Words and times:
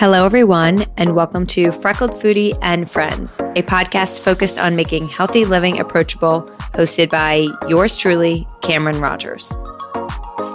Hello, 0.00 0.24
everyone, 0.24 0.86
and 0.96 1.14
welcome 1.14 1.44
to 1.48 1.72
Freckled 1.72 2.12
Foodie 2.12 2.56
and 2.62 2.90
Friends, 2.90 3.38
a 3.38 3.62
podcast 3.62 4.20
focused 4.20 4.58
on 4.58 4.74
making 4.74 5.06
healthy 5.06 5.44
living 5.44 5.78
approachable, 5.78 6.40
hosted 6.72 7.10
by 7.10 7.48
yours 7.68 7.98
truly, 7.98 8.48
Cameron 8.62 8.98
Rogers. 8.98 9.52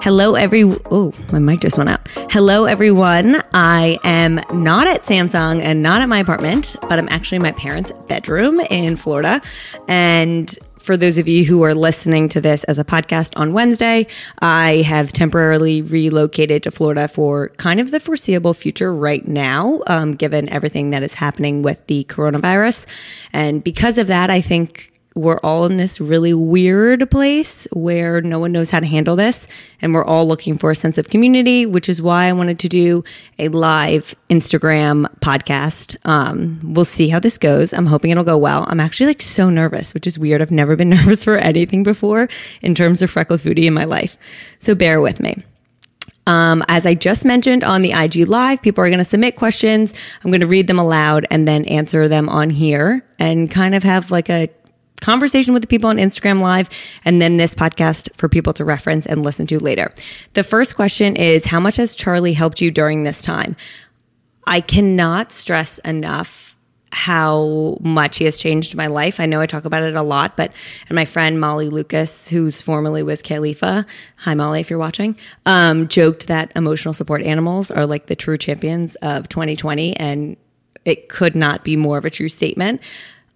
Hello, 0.02 0.34
every. 0.34 0.64
Oh, 0.90 1.14
my 1.32 1.38
mic 1.38 1.60
just 1.60 1.78
went 1.78 1.92
out. 1.92 2.02
Hello, 2.32 2.66
everyone. 2.66 3.40
I 3.54 4.00
am 4.04 4.42
not 4.52 4.88
at 4.88 5.04
Samsung 5.04 5.62
and 5.62 5.84
not 5.84 6.02
at 6.02 6.10
my 6.10 6.18
apartment, 6.18 6.76
but 6.82 6.98
I'm 6.98 7.08
actually 7.10 7.36
in 7.36 7.44
my 7.44 7.52
parents' 7.52 7.92
bedroom 8.08 8.60
in 8.72 8.96
Florida. 8.96 9.44
And 9.88 10.58
for 10.86 10.96
those 10.96 11.18
of 11.18 11.28
you 11.28 11.44
who 11.44 11.64
are 11.64 11.74
listening 11.74 12.30
to 12.30 12.40
this 12.40 12.64
as 12.66 12.78
a 12.78 12.84
podcast 12.84 13.34
on 13.36 13.54
Wednesday, 13.54 14.06
I 14.40 14.84
have 14.84 15.12
temporarily 15.12 15.82
relocated 15.82 16.62
to 16.64 16.72
Florida 16.72 17.08
for 17.08 17.50
kind 17.58 17.80
of 17.80 17.90
the 17.90 18.00
foreseeable 18.00 18.54
future 18.54 18.94
right 18.94 19.28
now, 19.28 19.82
um, 19.88 20.16
given 20.16 20.48
everything 20.50 20.92
that 20.92 21.02
is 21.02 21.16
happening 21.16 21.64
with 21.64 21.86
the 21.88 22.04
coronavirus. 22.04 22.86
And 23.34 23.64
because 23.64 23.98
of 23.98 24.06
that, 24.08 24.30
I 24.30 24.42
think 24.42 24.95
we're 25.16 25.40
all 25.40 25.66
in 25.66 25.78
this 25.78 26.02
really 26.02 26.34
weird 26.34 27.10
place 27.10 27.68
where 27.72 28.20
no 28.20 28.38
one 28.38 28.52
knows 28.52 28.70
how 28.70 28.82
to 28.82 28.86
handle 28.86 29.16
this. 29.16 29.48
And 29.82 29.94
we're 29.94 30.04
all 30.04 30.28
looking 30.28 30.58
for 30.58 30.72
a 30.72 30.76
sense 30.76 30.98
of 30.98 31.08
community, 31.08 31.66
which 31.66 31.88
is 31.88 32.02
why 32.02 32.26
I 32.26 32.34
wanted 32.34 32.60
to 32.60 32.70
do 32.70 33.04
a 33.40 33.48
live 33.48 34.14
Instagram 34.30 35.06
podcast. 35.20 35.96
Um, 36.04 36.60
we'll 36.64 36.84
see 36.84 37.08
how 37.08 37.20
this 37.20 37.38
goes. 37.38 37.72
I'm 37.72 37.86
hoping 37.86 38.12
it'll 38.12 38.26
go 38.26 38.38
well. 38.38 38.66
I'm 38.68 38.82
actually 38.82 39.08
like 39.08 39.22
so 39.22 39.50
nervous, 39.50 39.94
which 39.94 40.06
is 40.06 40.20
weird. 40.20 40.42
I've 40.42 40.52
never 40.52 40.76
been 40.76 40.90
nervous 40.92 41.24
for 41.24 41.38
anything 41.38 41.84
before 41.84 42.28
in 42.62 42.76
terms 42.76 43.02
of 43.02 43.10
freckled 43.10 43.40
foodie 43.40 43.66
in 43.66 43.74
my 43.74 43.86
life. 43.86 44.18
So 44.60 44.76
bear 44.76 45.00
with 45.00 45.22
me. 45.22 45.38
Um, 46.28 46.64
as 46.68 46.86
I 46.86 46.96
just 46.96 47.24
mentioned 47.24 47.64
on 47.64 47.84
the 47.84 47.92
IG 47.92 48.28
Live, 48.28 48.62
people 48.62 48.84
are 48.84 48.90
going 48.90 48.98
to 48.98 49.06
submit 49.06 49.36
questions. 49.36 49.94
I'm 50.24 50.32
going 50.32 50.42
to 50.42 50.48
read 50.48 50.68
them 50.68 50.80
aloud 50.80 51.26
and 51.30 51.48
then 51.48 51.66
answer 51.66 52.08
them 52.10 52.28
on 52.30 52.50
here 52.50 53.06
and 53.20 53.50
kind 53.50 53.76
of 53.76 53.84
have 53.84 54.12
like 54.12 54.30
a 54.30 54.50
conversation 55.02 55.54
with 55.54 55.62
the 55.62 55.68
people 55.68 55.90
on 55.90 55.98
Instagram 55.98 56.42
Live, 56.42 56.70
and 57.04 57.22
then 57.22 57.38
this 57.38 57.54
podcast 57.54 58.10
for 58.16 58.30
people 58.30 58.54
to 58.54 58.66
reference 58.66 59.06
and 59.06 59.24
listen 59.24 59.48
to 59.48 59.60
later. 59.60 59.92
The 60.34 60.44
first 60.44 60.76
question 60.76 61.16
is 61.16 61.46
How 61.46 61.60
much 61.60 61.78
has 61.78 61.96
Charlie 61.96 62.34
helped 62.34 62.62
you 62.62 62.72
during 62.72 63.04
this 63.04 63.22
time? 63.22 63.56
I 64.48 64.62
cannot 64.62 65.32
stress 65.32 65.80
enough 65.80 66.56
how 66.92 67.78
much 67.82 68.18
he 68.18 68.26
has 68.26 68.38
changed 68.38 68.74
my 68.74 68.88
life. 68.88 69.20
I 69.20 69.26
know 69.26 69.42
I 69.42 69.48
talk 69.48 69.66
about 69.66 69.84
it 69.84 69.96
a 69.96 70.02
lot, 70.02 70.38
but 70.38 70.54
and 70.88 70.96
my 70.96 71.04
friend 71.04 71.42
Molly 71.42 71.68
Lucas, 71.68 72.30
who's 72.30 72.62
formerly 72.62 73.04
was 73.04 73.22
Khalifa, 73.22 73.86
hi 74.16 74.34
Molly, 74.34 74.62
if 74.62 74.70
you're 74.70 74.80
watching, 74.80 75.18
um, 75.46 75.90
joked 75.90 76.28
that 76.28 76.54
emotional 76.56 76.94
support 76.94 77.22
animals 77.24 77.70
are 77.70 77.86
like 77.86 78.06
the 78.06 78.16
true 78.16 78.38
champions 78.38 78.96
of 78.98 79.28
2020, 79.28 79.98
and 79.98 80.38
it 80.86 81.10
could 81.10 81.36
not 81.36 81.66
be 81.66 81.76
more 81.76 81.98
of 81.98 82.06
a 82.06 82.10
true 82.10 82.30
statement. 82.30 82.82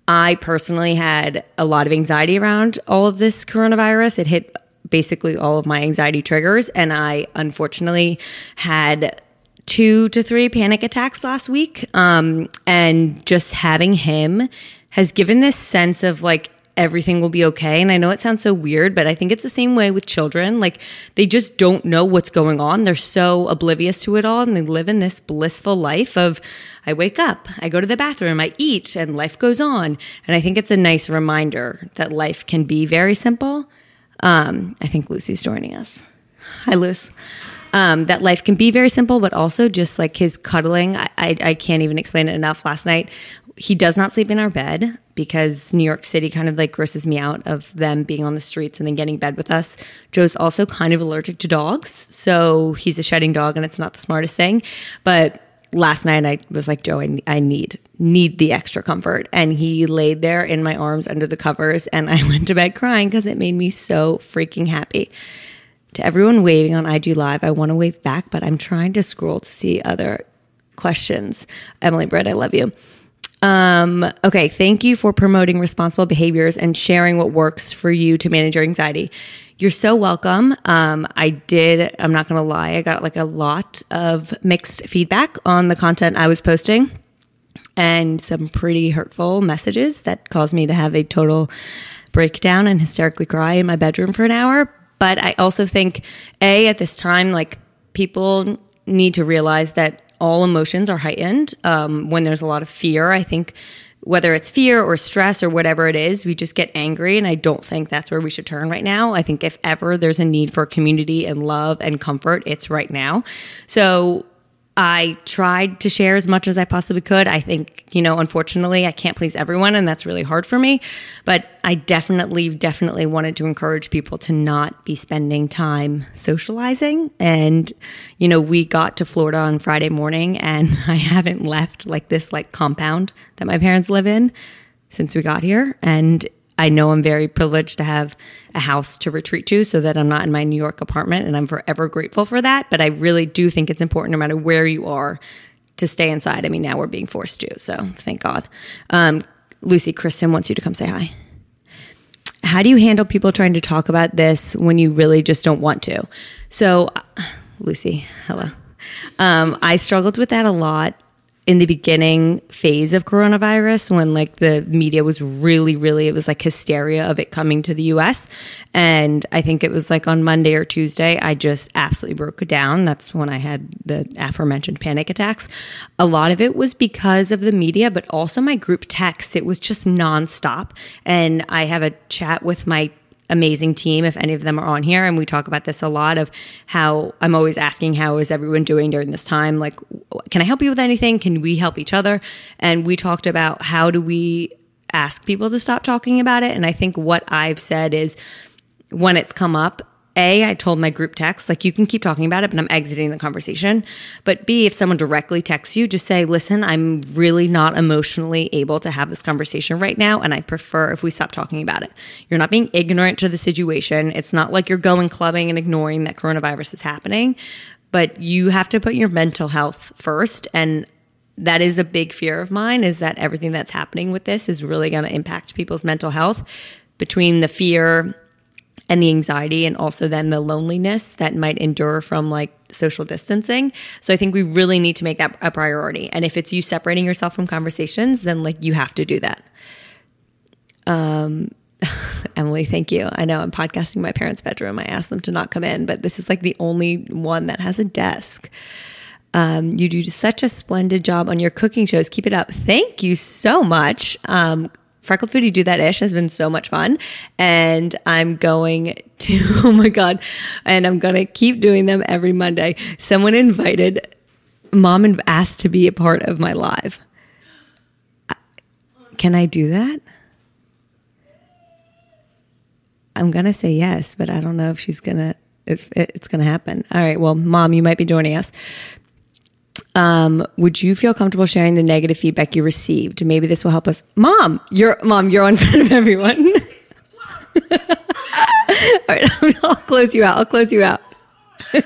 I 0.09 0.35
personally 0.41 0.95
had 0.95 1.45
a 1.59 1.65
lot 1.65 1.85
of 1.85 1.93
anxiety 1.93 2.39
around 2.39 2.79
all 2.87 3.05
of 3.05 3.19
this 3.19 3.45
coronavirus. 3.45 4.17
It 4.17 4.27
hit 4.27 4.55
basically 4.89 5.37
all 5.37 5.59
of 5.59 5.67
my 5.67 5.83
anxiety 5.83 6.23
triggers. 6.23 6.69
And 6.69 6.91
I 6.91 7.27
unfortunately 7.35 8.19
had 8.55 9.21
two 9.67 10.09
to 10.09 10.23
three 10.23 10.49
panic 10.49 10.81
attacks 10.81 11.23
last 11.23 11.47
week. 11.47 11.85
Um, 11.93 12.49
and 12.65 13.23
just 13.27 13.53
having 13.53 13.93
him 13.93 14.49
has 14.89 15.11
given 15.11 15.41
this 15.41 15.55
sense 15.55 16.01
of 16.01 16.23
like, 16.23 16.49
everything 16.79 17.19
will 17.19 17.29
be 17.29 17.43
okay. 17.43 17.81
And 17.81 17.91
I 17.91 17.97
know 17.97 18.09
it 18.09 18.21
sounds 18.21 18.41
so 18.41 18.53
weird, 18.53 18.95
but 18.95 19.05
I 19.05 19.13
think 19.13 19.33
it's 19.33 19.43
the 19.43 19.49
same 19.49 19.75
way 19.75 19.91
with 19.91 20.05
children. 20.05 20.61
Like 20.61 20.79
they 21.15 21.27
just 21.27 21.57
don't 21.57 21.83
know 21.83 22.05
what's 22.05 22.29
going 22.29 22.61
on. 22.61 22.83
They're 22.83 22.95
so 22.95 23.49
oblivious 23.49 23.99
to 24.03 24.15
it 24.15 24.23
all 24.23 24.43
and 24.43 24.55
they 24.55 24.61
live 24.61 24.87
in 24.87 24.99
this 24.99 25.19
blissful 25.19 25.75
life 25.75 26.17
of 26.17 26.39
I 26.85 26.93
wake 26.93 27.19
up, 27.19 27.49
I 27.59 27.67
go 27.67 27.81
to 27.81 27.85
the 27.85 27.97
bathroom, 27.97 28.39
I 28.39 28.53
eat, 28.57 28.95
and 28.95 29.17
life 29.17 29.37
goes 29.37 29.59
on. 29.59 29.97
And 30.25 30.35
I 30.35 30.39
think 30.39 30.57
it's 30.57 30.71
a 30.71 30.77
nice 30.77 31.09
reminder 31.09 31.89
that 31.95 32.13
life 32.13 32.45
can 32.45 32.63
be 32.63 32.85
very 32.85 33.13
simple. 33.13 33.69
Um, 34.23 34.77
I 34.81 34.87
think 34.87 35.09
Lucy's 35.09 35.41
joining 35.41 35.75
us. 35.75 36.01
Hi, 36.63 36.75
Luce. 36.75 37.11
Um, 37.71 38.05
that 38.05 38.23
life 38.23 38.43
can 38.43 38.55
be 38.55 38.71
very 38.71 38.89
simple, 38.89 39.19
but 39.19 39.33
also 39.33 39.69
just 39.69 39.99
like 39.99 40.17
his 40.17 40.37
cuddling. 40.37 40.95
I, 40.95 41.09
I, 41.17 41.37
I, 41.41 41.53
can't 41.53 41.83
even 41.83 41.99
explain 41.99 42.27
it 42.27 42.33
enough. 42.33 42.65
Last 42.65 42.83
night, 42.83 43.11
he 43.59 43.75
does 43.75 43.97
not 43.97 44.13
sleep 44.13 44.31
in 44.31 44.39
our 44.39 44.49
bed 44.49 44.97
because 45.15 45.73
New 45.73 45.83
York 45.83 46.05
City 46.05 46.29
kind 46.29 46.47
of 46.47 46.57
like 46.57 46.71
grosses 46.71 47.05
me 47.05 47.19
out 47.19 47.45
of 47.45 47.75
them 47.75 48.03
being 48.03 48.23
on 48.23 48.33
the 48.33 48.41
streets 48.41 48.79
and 48.79 48.87
then 48.87 48.95
getting 48.95 49.17
bed 49.17 49.35
with 49.35 49.51
us. 49.51 49.75
Joe's 50.13 50.35
also 50.37 50.65
kind 50.65 50.93
of 50.93 51.01
allergic 51.01 51.39
to 51.39 51.47
dogs, 51.47 51.89
so 51.91 52.71
he's 52.73 52.97
a 52.97 53.03
shedding 53.03 53.33
dog 53.33 53.57
and 53.57 53.65
it's 53.65 53.77
not 53.77 53.91
the 53.91 53.99
smartest 53.99 54.33
thing. 54.33 54.61
But 55.03 55.41
last 55.73 56.05
night 56.05 56.25
I 56.25 56.39
was 56.49 56.69
like, 56.69 56.83
Joe, 56.83 57.01
I, 57.01 57.21
I 57.27 57.41
need 57.41 57.77
need 57.99 58.37
the 58.37 58.53
extra 58.53 58.81
comfort, 58.81 59.27
and 59.33 59.51
he 59.51 59.85
laid 59.87 60.21
there 60.21 60.41
in 60.41 60.63
my 60.63 60.77
arms 60.77 61.05
under 61.05 61.27
the 61.27 61.35
covers, 61.35 61.87
and 61.87 62.09
I 62.09 62.23
went 62.29 62.47
to 62.47 62.55
bed 62.55 62.75
crying 62.75 63.09
because 63.09 63.25
it 63.25 63.37
made 63.37 63.55
me 63.55 63.69
so 63.69 64.19
freaking 64.19 64.67
happy. 64.67 65.11
To 65.95 66.05
everyone 66.05 66.43
waving 66.43 66.75
on 66.75 66.85
IG 66.85 67.07
Live, 67.07 67.43
I 67.43 67.51
want 67.51 67.71
to 67.71 67.75
wave 67.75 68.01
back, 68.03 68.29
but 68.29 68.41
I'm 68.41 68.57
trying 68.57 68.93
to 68.93 69.03
scroll 69.03 69.41
to 69.41 69.51
see 69.51 69.81
other 69.81 70.25
questions. 70.77 71.45
Emily 71.81 72.05
Britt, 72.05 72.27
I 72.27 72.33
love 72.33 72.53
you. 72.53 72.71
Um, 73.41 74.05
okay, 74.23 74.47
thank 74.49 74.83
you 74.83 74.95
for 74.95 75.13
promoting 75.13 75.59
responsible 75.59 76.05
behaviors 76.05 76.57
and 76.57 76.75
sharing 76.75 77.17
what 77.17 77.31
works 77.31 77.71
for 77.71 77.89
you 77.89 78.17
to 78.17 78.29
manage 78.29 78.55
your 78.55 78.63
anxiety. 78.63 79.11
You're 79.57 79.71
so 79.71 79.95
welcome. 79.95 80.55
Um, 80.65 81.07
I 81.15 81.29
did, 81.31 81.95
I'm 81.99 82.11
not 82.11 82.27
gonna 82.27 82.43
lie, 82.43 82.71
I 82.71 82.81
got 82.81 83.03
like 83.03 83.15
a 83.15 83.23
lot 83.23 83.81
of 83.91 84.33
mixed 84.43 84.87
feedback 84.87 85.37
on 85.45 85.69
the 85.69 85.75
content 85.75 86.17
I 86.17 86.27
was 86.27 86.41
posting 86.41 86.91
and 87.77 88.21
some 88.21 88.49
pretty 88.49 88.89
hurtful 88.89 89.41
messages 89.41 90.01
that 90.01 90.29
caused 90.29 90.53
me 90.53 90.67
to 90.67 90.73
have 90.73 90.95
a 90.95 91.03
total 91.03 91.49
breakdown 92.11 92.67
and 92.67 92.81
hysterically 92.81 93.25
cry 93.25 93.53
in 93.53 93.65
my 93.65 93.75
bedroom 93.77 94.11
for 94.11 94.25
an 94.25 94.31
hour. 94.31 94.73
But 94.97 95.23
I 95.23 95.33
also 95.37 95.65
think, 95.65 96.03
A, 96.41 96.67
at 96.67 96.77
this 96.77 96.97
time, 96.97 97.31
like 97.31 97.57
people 97.93 98.59
need 98.85 99.13
to 99.13 99.23
realize 99.23 99.73
that 99.73 100.08
all 100.19 100.43
emotions 100.43 100.89
are 100.89 100.97
heightened 100.97 101.55
um, 101.63 102.09
when 102.09 102.23
there's 102.23 102.41
a 102.41 102.45
lot 102.45 102.61
of 102.61 102.69
fear. 102.69 103.11
I 103.11 103.23
think 103.23 103.53
whether 104.01 104.33
it's 104.33 104.49
fear 104.49 104.81
or 104.81 104.95
stress 104.97 105.43
or 105.43 105.49
whatever 105.49 105.87
it 105.87 105.95
is, 105.95 106.25
we 106.25 106.33
just 106.33 106.55
get 106.55 106.71
angry. 106.73 107.17
And 107.17 107.27
I 107.27 107.35
don't 107.35 107.63
think 107.63 107.89
that's 107.89 108.09
where 108.09 108.21
we 108.21 108.29
should 108.29 108.45
turn 108.45 108.69
right 108.69 108.83
now. 108.83 109.13
I 109.13 109.21
think 109.21 109.43
if 109.43 109.57
ever 109.63 109.97
there's 109.97 110.19
a 110.19 110.25
need 110.25 110.53
for 110.53 110.65
community 110.65 111.25
and 111.25 111.43
love 111.43 111.77
and 111.81 111.99
comfort, 111.99 112.43
it's 112.45 112.69
right 112.69 112.89
now. 112.89 113.23
So 113.67 114.25
I 114.81 115.17
tried 115.25 115.81
to 115.81 115.89
share 115.89 116.15
as 116.15 116.25
much 116.25 116.47
as 116.47 116.57
I 116.57 116.63
possibly 116.63 117.01
could. 117.01 117.27
I 117.27 117.41
think, 117.41 117.83
you 117.91 118.01
know, 118.01 118.19
unfortunately, 118.19 118.87
I 118.87 118.93
can't 118.93 119.17
please 119.17 119.35
everyone, 119.35 119.75
and 119.75 119.85
that's 119.85 120.05
really 120.05 120.23
hard 120.23 120.45
for 120.45 120.57
me. 120.57 120.79
But 121.25 121.49
I 121.65 121.75
definitely, 121.75 122.47
definitely 122.47 123.05
wanted 123.05 123.35
to 123.35 123.45
encourage 123.45 123.89
people 123.89 124.17
to 124.19 124.31
not 124.31 124.85
be 124.85 124.95
spending 124.95 125.49
time 125.49 126.05
socializing. 126.15 127.11
And, 127.19 127.73
you 128.19 128.29
know, 128.29 128.39
we 128.39 128.63
got 128.63 128.95
to 128.97 129.05
Florida 129.05 129.39
on 129.39 129.59
Friday 129.59 129.89
morning, 129.89 130.37
and 130.37 130.69
I 130.87 130.95
haven't 130.95 131.43
left 131.43 131.85
like 131.85 132.07
this 132.07 132.31
like 132.31 132.53
compound 132.53 133.11
that 133.35 133.45
my 133.45 133.57
parents 133.57 133.89
live 133.89 134.07
in 134.07 134.31
since 134.91 135.13
we 135.13 135.21
got 135.21 135.43
here. 135.43 135.77
And 135.81 136.25
I 136.59 136.67
know 136.67 136.91
I'm 136.91 137.01
very 137.01 137.29
privileged 137.29 137.77
to 137.77 137.85
have 137.85 138.17
a 138.53 138.59
house 138.59 138.97
to 138.99 139.11
retreat 139.11 139.45
to 139.47 139.63
so 139.63 139.79
that 139.79 139.97
I'm 139.97 140.09
not 140.09 140.23
in 140.23 140.31
my 140.31 140.43
New 140.43 140.57
York 140.57 140.81
apartment 140.81 141.25
and 141.25 141.37
I'm 141.37 141.47
forever 141.47 141.87
grateful 141.87 142.25
for 142.25 142.41
that. 142.41 142.69
But 142.69 142.81
I 142.81 142.87
really 142.87 143.25
do 143.25 143.49
think 143.49 143.69
it's 143.69 143.81
important 143.81 144.11
no 144.11 144.17
matter 144.17 144.35
where 144.35 144.65
you 144.65 144.85
are 144.85 145.17
to 145.77 145.87
stay 145.87 146.11
inside. 146.11 146.45
I 146.45 146.49
mean, 146.49 146.61
now 146.61 146.77
we're 146.77 146.87
being 146.87 147.05
forced 147.05 147.39
to, 147.39 147.57
so 147.57 147.77
thank 147.95 148.21
God. 148.21 148.45
Um, 148.89 149.23
Lucy, 149.61 149.93
Kristen 149.93 150.33
wants 150.33 150.49
you 150.49 150.55
to 150.55 150.61
come 150.61 150.73
say 150.73 150.87
hi. 150.87 151.11
How 152.43 152.61
do 152.61 152.69
you 152.69 152.75
handle 152.75 153.05
people 153.05 153.31
trying 153.31 153.53
to 153.53 153.61
talk 153.61 153.87
about 153.87 154.17
this 154.17 154.53
when 154.55 154.77
you 154.77 154.91
really 154.91 155.23
just 155.23 155.45
don't 155.45 155.61
want 155.61 155.81
to? 155.83 156.05
So, 156.49 156.89
Lucy, 157.59 158.05
hello. 158.27 158.51
Um, 159.17 159.57
I 159.61 159.77
struggled 159.77 160.17
with 160.17 160.29
that 160.29 160.45
a 160.45 160.51
lot 160.51 160.93
in 161.49 161.57
the 161.57 161.65
beginning 161.65 162.37
phase 162.49 162.93
of 162.93 163.05
coronavirus 163.05 163.89
when 163.89 164.13
like 164.13 164.35
the 164.35 164.61
media 164.67 165.03
was 165.03 165.19
really 165.19 165.75
really 165.75 166.07
it 166.07 166.13
was 166.13 166.27
like 166.27 166.39
hysteria 166.39 167.09
of 167.09 167.17
it 167.17 167.31
coming 167.31 167.63
to 167.63 167.73
the 167.73 167.81
US 167.93 168.27
and 168.75 169.25
I 169.31 169.41
think 169.41 169.63
it 169.63 169.71
was 169.71 169.89
like 169.89 170.07
on 170.07 170.23
Monday 170.23 170.53
or 170.53 170.63
Tuesday 170.63 171.17
I 171.19 171.33
just 171.33 171.71
absolutely 171.73 172.13
broke 172.13 172.45
down. 172.45 172.85
That's 172.85 173.15
when 173.15 173.29
I 173.29 173.37
had 173.37 173.67
the 173.83 174.07
aforementioned 174.19 174.79
panic 174.79 175.09
attacks. 175.09 175.47
A 175.97 176.05
lot 176.05 176.29
of 176.29 176.39
it 176.39 176.55
was 176.55 176.75
because 176.75 177.31
of 177.31 177.41
the 177.41 177.51
media 177.51 177.89
but 177.89 178.05
also 178.11 178.41
my 178.41 178.55
group 178.55 178.85
text 178.87 179.35
it 179.35 179.43
was 179.43 179.57
just 179.59 179.85
nonstop. 179.85 180.77
And 181.03 181.43
I 181.49 181.65
have 181.65 181.81
a 181.81 181.95
chat 182.09 182.43
with 182.43 182.67
my 182.67 182.91
amazing 183.29 183.75
team 183.75 184.05
if 184.05 184.17
any 184.17 184.33
of 184.33 184.41
them 184.43 184.59
are 184.59 184.65
on 184.65 184.83
here. 184.83 185.05
And 185.05 185.17
we 185.17 185.25
talk 185.25 185.47
about 185.47 185.65
this 185.65 185.81
a 185.81 185.89
lot 185.89 186.17
of 186.17 186.31
how 186.65 187.13
I'm 187.21 187.35
always 187.35 187.57
asking 187.57 187.95
how 187.95 188.17
is 188.17 188.31
everyone 188.31 188.63
doing 188.63 188.89
during 188.89 189.11
this 189.11 189.23
time? 189.23 189.59
Like 189.59 189.79
can 190.29 190.41
I 190.41 190.45
help 190.45 190.61
you 190.61 190.69
with 190.69 190.79
anything? 190.79 191.19
Can 191.19 191.41
we 191.41 191.55
help 191.55 191.77
each 191.77 191.93
other? 191.93 192.21
And 192.59 192.85
we 192.85 192.95
talked 192.95 193.27
about 193.27 193.61
how 193.61 193.91
do 193.91 194.01
we 194.01 194.51
ask 194.93 195.25
people 195.25 195.49
to 195.49 195.59
stop 195.59 195.83
talking 195.83 196.19
about 196.19 196.43
it. 196.43 196.55
And 196.55 196.65
I 196.65 196.71
think 196.71 196.97
what 196.97 197.23
I've 197.27 197.59
said 197.59 197.93
is 197.93 198.15
when 198.91 199.17
it's 199.17 199.33
come 199.33 199.55
up 199.55 199.81
a, 200.19 200.47
I 200.47 200.53
told 200.53 200.77
my 200.79 200.89
group 200.89 201.15
text, 201.15 201.49
like, 201.49 201.63
you 201.63 201.71
can 201.71 201.85
keep 201.85 202.01
talking 202.03 202.25
about 202.25 202.43
it, 202.43 202.51
but 202.51 202.59
I'm 202.59 202.67
exiting 202.69 203.09
the 203.09 203.17
conversation. 203.17 203.83
But 204.25 204.45
B, 204.45 204.65
if 204.65 204.73
someone 204.73 204.97
directly 204.97 205.41
texts 205.41 205.75
you, 205.75 205.87
just 205.87 206.05
say, 206.05 206.25
listen, 206.25 206.63
I'm 206.63 207.01
really 207.13 207.47
not 207.47 207.77
emotionally 207.77 208.49
able 208.53 208.79
to 208.81 208.91
have 208.91 209.09
this 209.09 209.21
conversation 209.21 209.79
right 209.79 209.97
now. 209.97 210.21
And 210.21 210.33
I 210.33 210.41
prefer 210.41 210.91
if 210.91 211.01
we 211.01 211.09
stop 211.09 211.31
talking 211.31 211.63
about 211.63 211.83
it. 211.83 211.91
You're 212.27 212.37
not 212.37 212.51
being 212.51 212.69
ignorant 212.73 213.17
to 213.19 213.29
the 213.29 213.37
situation. 213.37 214.11
It's 214.11 214.33
not 214.33 214.51
like 214.51 214.67
you're 214.67 214.77
going 214.77 215.09
clubbing 215.09 215.49
and 215.49 215.57
ignoring 215.57 216.03
that 216.03 216.17
coronavirus 216.17 216.73
is 216.73 216.81
happening, 216.81 217.35
but 217.91 218.19
you 218.19 218.49
have 218.49 218.69
to 218.69 218.79
put 218.79 218.95
your 218.95 219.09
mental 219.09 219.47
health 219.47 219.93
first. 219.95 220.47
And 220.53 220.85
that 221.37 221.61
is 221.61 221.77
a 221.77 221.85
big 221.85 222.11
fear 222.11 222.41
of 222.41 222.51
mine 222.51 222.83
is 222.83 222.99
that 222.99 223.17
everything 223.17 223.53
that's 223.53 223.71
happening 223.71 224.11
with 224.11 224.25
this 224.25 224.49
is 224.49 224.61
really 224.61 224.89
going 224.89 225.05
to 225.05 225.15
impact 225.15 225.55
people's 225.55 225.85
mental 225.85 226.09
health 226.09 226.43
between 226.97 227.39
the 227.39 227.47
fear 227.47 228.13
and 228.89 229.01
the 229.01 229.09
anxiety 229.09 229.65
and 229.65 229.77
also 229.77 230.07
then 230.07 230.31
the 230.31 230.41
loneliness 230.41 231.13
that 231.13 231.35
might 231.35 231.57
endure 231.59 232.01
from 232.01 232.29
like 232.29 232.51
social 232.71 233.05
distancing. 233.05 233.71
So 234.01 234.13
I 234.13 234.17
think 234.17 234.33
we 234.33 234.41
really 234.41 234.79
need 234.79 234.95
to 234.97 235.03
make 235.03 235.19
that 235.19 235.37
a 235.41 235.51
priority. 235.51 236.09
And 236.11 236.25
if 236.25 236.35
it's 236.35 236.51
you 236.51 236.61
separating 236.61 237.05
yourself 237.05 237.35
from 237.35 237.47
conversations, 237.47 238.23
then 238.23 238.43
like 238.43 238.57
you 238.61 238.73
have 238.73 238.93
to 238.95 239.05
do 239.05 239.19
that. 239.19 239.43
Um 240.87 241.51
Emily, 242.35 242.65
thank 242.65 242.91
you. 242.91 243.07
I 243.13 243.25
know 243.25 243.39
I'm 243.39 243.51
podcasting 243.51 244.01
my 244.01 244.11
parents' 244.11 244.41
bedroom. 244.41 244.79
I 244.79 244.83
asked 244.83 245.09
them 245.09 245.21
to 245.21 245.31
not 245.31 245.51
come 245.51 245.63
in, 245.63 245.85
but 245.85 246.01
this 246.01 246.19
is 246.19 246.27
like 246.27 246.41
the 246.41 246.55
only 246.59 246.97
one 247.09 247.45
that 247.45 247.61
has 247.61 247.79
a 247.79 247.85
desk. 247.85 248.49
Um, 249.33 249.71
you 249.71 249.87
do 249.87 250.01
such 250.03 250.43
a 250.43 250.49
splendid 250.49 251.05
job 251.05 251.29
on 251.29 251.39
your 251.39 251.51
cooking 251.51 251.85
shows. 251.85 252.09
Keep 252.09 252.27
it 252.27 252.33
up. 252.33 252.51
Thank 252.51 253.03
you 253.03 253.15
so 253.15 253.61
much. 253.63 254.17
Um, 254.25 254.71
Freckled 255.09 255.31
Foodie 255.31 255.51
Do 255.51 255.63
That 255.63 255.79
Ish 255.79 256.01
has 256.01 256.13
been 256.13 256.29
so 256.29 256.51
much 256.51 256.69
fun. 256.69 256.99
And 257.39 257.95
I'm 258.05 258.35
going 258.35 258.93
to, 259.17 259.39
oh 259.63 259.71
my 259.71 259.89
God, 259.89 260.21
and 260.65 260.85
I'm 260.85 260.99
going 260.99 261.15
to 261.15 261.25
keep 261.25 261.61
doing 261.61 261.87
them 261.87 262.03
every 262.05 262.31
Monday. 262.31 262.75
Someone 262.99 263.33
invited, 263.33 264.15
mom 264.71 265.05
and 265.05 265.19
asked 265.25 265.61
to 265.61 265.69
be 265.69 265.87
a 265.87 265.91
part 265.91 266.21
of 266.21 266.39
my 266.39 266.53
live. 266.53 267.01
Can 269.17 269.33
I 269.33 269.47
do 269.47 269.69
that? 269.69 269.99
I'm 273.15 273.31
going 273.31 273.45
to 273.45 273.53
say 273.53 273.71
yes, 273.71 274.13
but 274.13 274.29
I 274.29 274.39
don't 274.39 274.57
know 274.57 274.69
if 274.69 274.79
she's 274.79 274.99
going 274.99 275.17
to, 275.17 275.33
if 275.65 275.89
it's 275.93 276.27
going 276.27 276.39
to 276.39 276.45
happen. 276.45 276.85
All 276.93 277.01
right. 277.01 277.19
Well, 277.19 277.33
mom, 277.33 277.73
you 277.73 277.81
might 277.81 277.97
be 277.97 278.05
joining 278.05 278.35
us. 278.35 278.51
Um, 279.99 280.47
would 280.55 280.81
you 280.81 280.95
feel 280.95 281.13
comfortable 281.13 281.45
sharing 281.45 281.75
the 281.75 281.83
negative 281.83 282.17
feedback 282.17 282.55
you 282.55 282.63
received? 282.63 283.25
Maybe 283.25 283.47
this 283.47 283.65
will 283.65 283.71
help 283.71 283.85
us. 283.85 284.01
Mom, 284.15 284.61
you're 284.71 284.97
mom, 285.03 285.27
you're 285.27 285.43
on 285.43 285.57
front 285.57 285.75
of 285.75 285.91
everyone. 285.91 286.39
All 287.71 287.77
right, 289.09 289.29
I'll 289.63 289.75
close 289.75 290.15
you 290.15 290.23
out. 290.23 290.37
I'll 290.37 290.45
close 290.45 290.71
you 290.71 290.83
out. 290.83 291.01
oh, 291.73 291.81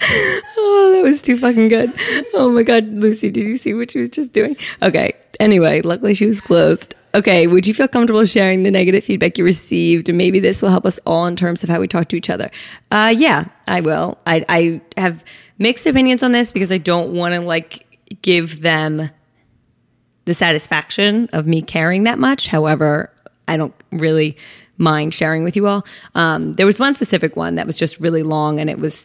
that 0.00 1.02
was 1.04 1.22
too 1.22 1.36
fucking 1.38 1.68
good. 1.68 1.92
Oh 2.34 2.50
my 2.50 2.64
God, 2.64 2.88
Lucy, 2.88 3.30
did 3.30 3.44
you 3.44 3.56
see 3.56 3.72
what 3.72 3.92
she 3.92 4.00
was 4.00 4.08
just 4.08 4.32
doing? 4.32 4.56
Okay. 4.82 5.12
Anyway, 5.38 5.80
luckily 5.82 6.14
she 6.14 6.26
was 6.26 6.40
closed. 6.40 6.96
Okay. 7.14 7.46
Would 7.46 7.66
you 7.66 7.74
feel 7.74 7.86
comfortable 7.86 8.24
sharing 8.26 8.64
the 8.64 8.72
negative 8.72 9.04
feedback 9.04 9.38
you 9.38 9.44
received? 9.44 10.12
Maybe 10.12 10.40
this 10.40 10.60
will 10.60 10.70
help 10.70 10.84
us 10.84 10.98
all 11.06 11.26
in 11.26 11.36
terms 11.36 11.62
of 11.62 11.70
how 11.70 11.78
we 11.78 11.86
talk 11.86 12.08
to 12.08 12.16
each 12.16 12.28
other. 12.28 12.50
Uh, 12.90 13.14
yeah, 13.16 13.44
I 13.68 13.80
will. 13.80 14.18
I, 14.26 14.44
I 14.48 14.80
have 14.96 15.24
mixed 15.58 15.86
opinions 15.86 16.22
on 16.24 16.32
this 16.32 16.50
because 16.50 16.72
I 16.72 16.78
don't 16.78 17.12
want 17.12 17.34
to 17.34 17.40
like 17.40 17.86
give 18.22 18.62
them 18.62 19.10
the 20.24 20.34
satisfaction 20.34 21.28
of 21.32 21.46
me 21.46 21.62
caring 21.62 22.04
that 22.04 22.18
much. 22.18 22.48
However, 22.48 23.10
I 23.46 23.56
don't 23.56 23.74
really 23.92 24.36
mind 24.76 25.14
sharing 25.14 25.44
with 25.44 25.54
you 25.54 25.68
all. 25.68 25.86
Um, 26.14 26.54
there 26.54 26.66
was 26.66 26.80
one 26.80 26.94
specific 26.94 27.36
one 27.36 27.54
that 27.56 27.66
was 27.66 27.78
just 27.78 28.00
really 28.00 28.22
long, 28.22 28.58
and 28.58 28.68
it 28.68 28.78
was 28.78 29.04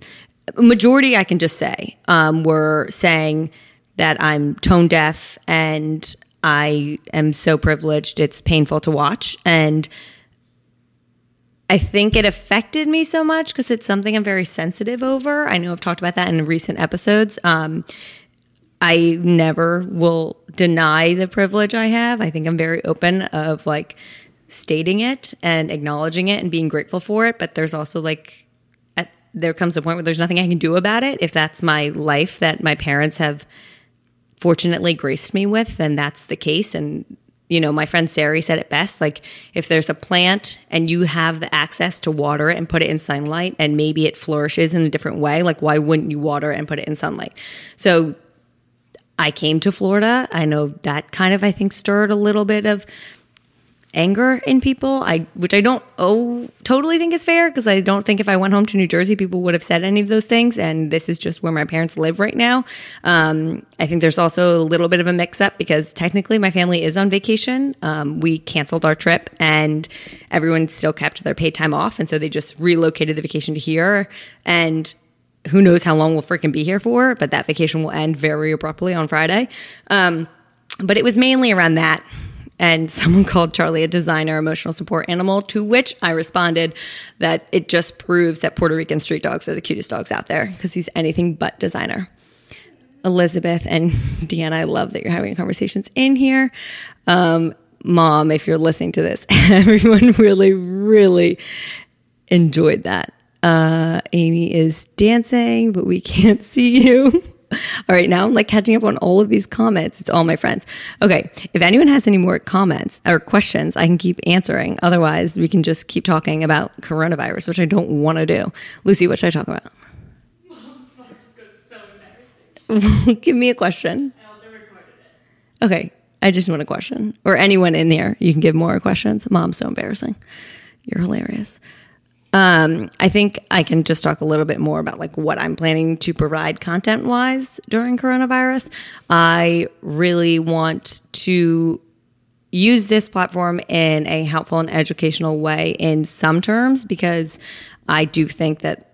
majority. 0.58 1.16
I 1.16 1.24
can 1.24 1.38
just 1.38 1.58
say 1.58 1.98
um, 2.08 2.44
were 2.44 2.88
saying 2.90 3.52
that 3.98 4.22
I'm 4.22 4.56
tone 4.56 4.88
deaf 4.88 5.38
and 5.48 6.16
I 6.44 7.00
am 7.14 7.34
so 7.34 7.58
privileged. 7.58 8.20
It's 8.20 8.42
painful 8.42 8.80
to 8.82 8.92
watch, 8.92 9.38
and 9.46 9.88
I 11.70 11.78
think 11.78 12.16
it 12.16 12.26
affected 12.26 12.88
me 12.88 13.04
so 13.04 13.24
much 13.24 13.54
because 13.54 13.70
it's 13.70 13.86
something 13.86 14.16
I'm 14.16 14.24
very 14.24 14.46
sensitive 14.46 15.04
over. 15.04 15.48
I 15.48 15.60
know 15.60 15.72
I've 15.72 15.80
talked 15.80 16.02
about 16.02 16.16
that 16.16 16.28
in 16.28 16.44
recent 16.46 16.80
episodes. 16.80 17.38
Um, 17.44 17.86
I 18.82 19.20
never 19.22 19.86
will 19.88 20.38
deny 20.56 21.14
the 21.14 21.28
privilege 21.28 21.76
I 21.76 21.88
have. 21.88 22.22
I 22.22 22.32
think 22.32 22.48
I'm 22.48 22.58
very 22.58 22.84
open 22.86 23.24
of 23.24 23.68
like 23.68 23.98
stating 24.48 25.00
it 25.00 25.34
and 25.44 25.70
acknowledging 25.70 26.28
it 26.30 26.42
and 26.42 26.50
being 26.50 26.70
grateful 26.70 27.00
for 27.00 27.28
it. 27.28 27.38
But 27.38 27.54
there's 27.54 27.74
also 27.74 28.02
like, 28.02 28.48
at, 28.98 29.12
there 29.36 29.54
comes 29.54 29.78
a 29.78 29.82
point 29.82 29.98
where 29.98 30.04
there's 30.04 30.18
nothing 30.18 30.40
I 30.40 30.48
can 30.48 30.58
do 30.58 30.76
about 30.76 31.04
it. 31.04 31.20
If 31.22 31.34
that's 31.34 31.62
my 31.62 31.90
life 31.90 32.40
that 32.40 32.64
my 32.64 32.74
parents 32.74 33.18
have 33.18 33.46
fortunately 34.40 34.94
graced 34.94 35.34
me 35.34 35.46
with, 35.46 35.78
then 35.78 35.96
that's 35.96 36.26
the 36.26 36.36
case. 36.36 36.74
And 36.76 37.06
you 37.50 37.60
know, 37.60 37.72
my 37.72 37.88
friend 37.88 38.08
Sari 38.08 38.42
said 38.42 38.60
it 38.60 38.70
best. 38.70 39.02
Like, 39.02 39.26
if 39.56 39.68
there's 39.68 39.90
a 39.90 39.96
plant 39.96 40.60
and 40.70 40.88
you 40.88 41.02
have 41.02 41.40
the 41.40 41.54
access 41.54 42.00
to 42.02 42.12
water 42.12 42.52
it 42.52 42.58
and 42.58 42.70
put 42.70 42.84
it 42.84 42.90
in 42.92 43.00
sunlight, 43.00 43.56
and 43.58 43.76
maybe 43.76 44.06
it 44.06 44.16
flourishes 44.16 44.76
in 44.76 44.84
a 44.84 44.90
different 44.90 45.18
way, 45.18 45.42
like, 45.42 45.62
why 45.62 45.80
wouldn't 45.80 46.12
you 46.12 46.20
water 46.20 46.52
it 46.52 46.60
and 46.60 46.68
put 46.68 46.78
it 46.78 46.88
in 46.88 46.96
sunlight? 46.96 47.34
So, 47.76 48.14
I 49.18 49.32
came 49.32 49.60
to 49.62 49.72
Florida. 49.72 50.30
I 50.32 50.46
know 50.46 50.68
that 50.68 51.12
kind 51.12 51.34
of, 51.34 51.44
I 51.44 51.52
think, 51.52 51.74
stirred 51.74 52.10
a 52.10 52.16
little 52.16 52.46
bit 52.46 52.66
of 52.66 52.86
anger 53.94 54.40
in 54.46 54.62
people 54.62 55.02
i 55.04 55.26
which 55.34 55.54
i 55.54 55.60
don't 55.60 55.84
oh 55.98 56.48
totally 56.64 57.00
think 57.00 57.12
is 57.12 57.26
fair 57.26 57.50
because 57.50 57.66
i 57.66 57.82
don't 57.82 58.06
think 58.06 58.20
if 58.20 58.30
i 58.30 58.38
went 58.38 58.54
home 58.54 58.66
to 58.66 58.78
new 58.78 58.88
jersey 58.88 59.16
people 59.16 59.42
would 59.42 59.56
have 59.56 59.64
said 59.64 59.84
any 59.84 60.00
of 60.00 60.08
those 60.08 60.28
things 60.28 60.60
and 60.60 60.92
this 60.92 61.10
is 61.10 61.18
just 61.18 61.42
where 61.42 61.52
my 61.52 61.66
parents 61.66 61.98
live 61.98 62.20
right 62.20 62.36
now. 62.36 62.64
Um, 63.04 63.66
i 63.80 63.88
think 63.88 64.02
there's 64.02 64.20
also 64.20 64.62
a 64.62 64.64
little 64.64 64.90
bit 64.90 65.00
of 65.00 65.08
a 65.08 65.14
mix 65.14 65.42
up 65.42 65.58
because 65.58 65.92
technically 65.92 66.38
my 66.38 66.52
family 66.52 66.84
is 66.84 66.98
on 66.98 67.10
vacation. 67.10 67.76
Um, 67.82 68.20
we 68.20 68.38
canceled 68.38 68.86
our 68.86 68.96
trip 68.96 69.30
and 69.40 69.88
everyone 70.30 70.68
still 70.68 70.94
kept 70.94 71.24
their 71.24 71.36
paid 71.36 71.56
time 71.56 71.74
off 71.74 72.00
and 72.00 72.08
so 72.08 72.20
they 72.20 72.30
just 72.30 72.60
relocated 72.60 73.16
the 73.16 73.24
vacation 73.24 73.56
to 73.56 73.60
here 73.60 74.08
and 74.46 74.94
who 75.48 75.62
knows 75.62 75.82
how 75.82 75.96
long 75.96 76.14
we'll 76.14 76.22
freaking 76.22 76.52
be 76.52 76.64
here 76.64 76.80
for 76.80 77.16
but 77.16 77.32
that 77.32 77.48
vacation 77.48 77.82
will 77.82 77.92
end 77.92 78.16
very 78.16 78.52
abruptly 78.52 78.94
on 78.94 79.08
friday. 79.08 79.48
Um, 79.90 80.28
but 80.80 80.96
it 80.96 81.04
was 81.04 81.18
mainly 81.18 81.52
around 81.52 81.76
that 81.76 82.04
and 82.60 82.92
someone 82.92 83.24
called 83.24 83.54
Charlie 83.54 83.84
a 83.84 83.88
designer 83.88 84.38
emotional 84.38 84.74
support 84.74 85.06
animal, 85.10 85.42
to 85.44 85.64
which 85.64 85.96
I 86.02 86.12
responded 86.12 86.76
that 87.18 87.48
it 87.52 87.70
just 87.70 87.98
proves 87.98 88.42
that 88.42 88.56
Puerto 88.56 88.76
Rican 88.76 89.00
street 89.00 89.24
dogs 89.24 89.48
are 89.48 89.56
the 89.56 89.62
cutest 89.62 89.90
dogs 89.90 90.12
out 90.12 90.28
there 90.28 90.48
because 90.48 90.74
he's 90.74 90.90
anything 90.96 91.36
but 91.36 91.60
designer. 91.60 92.10
Elizabeth 93.06 93.66
and 93.66 93.92
Deanna, 94.22 94.54
I 94.54 94.64
love 94.66 94.94
that 94.94 95.04
you're 95.04 95.12
having 95.12 95.36
conversations 95.36 95.90
in 95.96 96.16
here. 96.16 96.52
Um, 97.08 97.56
Mom, 97.84 98.30
if 98.32 98.46
you're 98.46 98.58
listening 98.58 98.92
to 98.94 99.02
this, 99.02 99.26
everyone 99.30 100.12
really, 100.18 100.54
really 100.54 101.40
enjoyed 102.28 102.84
that. 102.84 103.14
Uh, 103.42 104.02
Amy 104.12 104.54
is 104.54 104.86
dancing, 104.98 105.72
but 105.72 105.86
we 105.86 106.02
can't 106.02 106.44
see 106.44 106.86
you. 106.86 107.24
All 107.52 107.96
right, 107.96 108.10
now 108.10 108.26
I'm 108.26 108.34
like 108.34 108.48
catching 108.48 108.76
up 108.76 108.84
on 108.84 108.98
all 108.98 109.20
of 109.20 109.30
these 109.30 109.46
comments. 109.46 110.00
It's 110.02 110.10
all 110.10 110.24
my 110.24 110.36
friends. 110.36 110.66
Okay, 111.02 111.30
if 111.54 111.62
anyone 111.62 111.88
has 111.88 112.06
any 112.06 112.18
more 112.18 112.38
comments 112.40 113.02
or 113.06 113.20
questions, 113.20 113.76
I 113.76 113.88
can 113.88 113.98
keep 113.98 114.20
answering. 114.28 114.78
Otherwise, 114.84 115.36
we 115.36 115.48
can 115.48 115.64
just 115.64 115.88
keep 115.88 116.06
talking 116.06 116.44
about 116.44 116.80
coronavirus, 116.82 117.48
which 117.48 117.60
I 117.60 117.66
don't 117.66 118.02
want 118.04 118.18
to 118.20 118.26
do. 118.26 118.52
Lucy, 118.84 119.08
what 119.08 119.20
should 119.20 119.28
I 119.28 119.32
talk 119.32 119.48
about? 119.48 119.64
Mom 120.50 120.88
so 121.68 121.78
embarrassing. 122.68 123.16
Give 123.22 123.36
me 123.36 123.50
a 123.50 123.56
question. 123.56 124.14
I 124.22 124.32
also 124.32 124.46
recorded 124.52 124.94
it. 125.62 125.66
Okay, 125.66 125.92
I 126.22 126.32
just 126.32 126.50
want 126.50 126.62
a 126.62 126.66
question. 126.66 127.18
Or 127.26 127.36
anyone 127.36 127.76
in 127.76 127.90
there, 127.90 128.16
you 128.20 128.32
can 128.34 128.42
give 128.42 128.56
more 128.56 128.80
questions. 128.80 129.30
Mom's 129.32 129.58
so 129.58 129.68
embarrassing. 129.68 130.16
You're 130.84 131.02
hilarious. 131.02 131.60
Um, 132.32 132.90
I 133.00 133.10
think 133.10 133.40
I 133.50 133.64
can 133.64 133.84
just 133.84 134.04
talk 134.04 134.22
a 134.22 134.26
little 134.26 134.46
bit 134.46 134.60
more 134.60 134.80
about 134.80 135.00
like 135.00 135.18
what 135.18 135.40
I'm 135.40 135.56
planning 135.56 135.98
to 135.98 136.14
provide 136.14 136.62
content 136.62 137.06
wise 137.06 137.60
during 137.70 137.98
coronavirus. 137.98 138.70
I 139.10 139.68
really 139.82 140.38
want 140.38 141.02
to 141.14 141.82
use 142.52 142.88
this 142.88 143.10
platform 143.10 143.60
in 143.68 144.08
a 144.08 144.24
helpful 144.24 144.60
and 144.60 144.70
educational 144.70 145.40
way 145.40 145.72
in 145.80 146.06
some 146.06 146.42
terms 146.42 146.86
because 146.86 147.40
I 147.88 148.06
do 148.06 148.28
think 148.28 148.62
that 148.62 148.94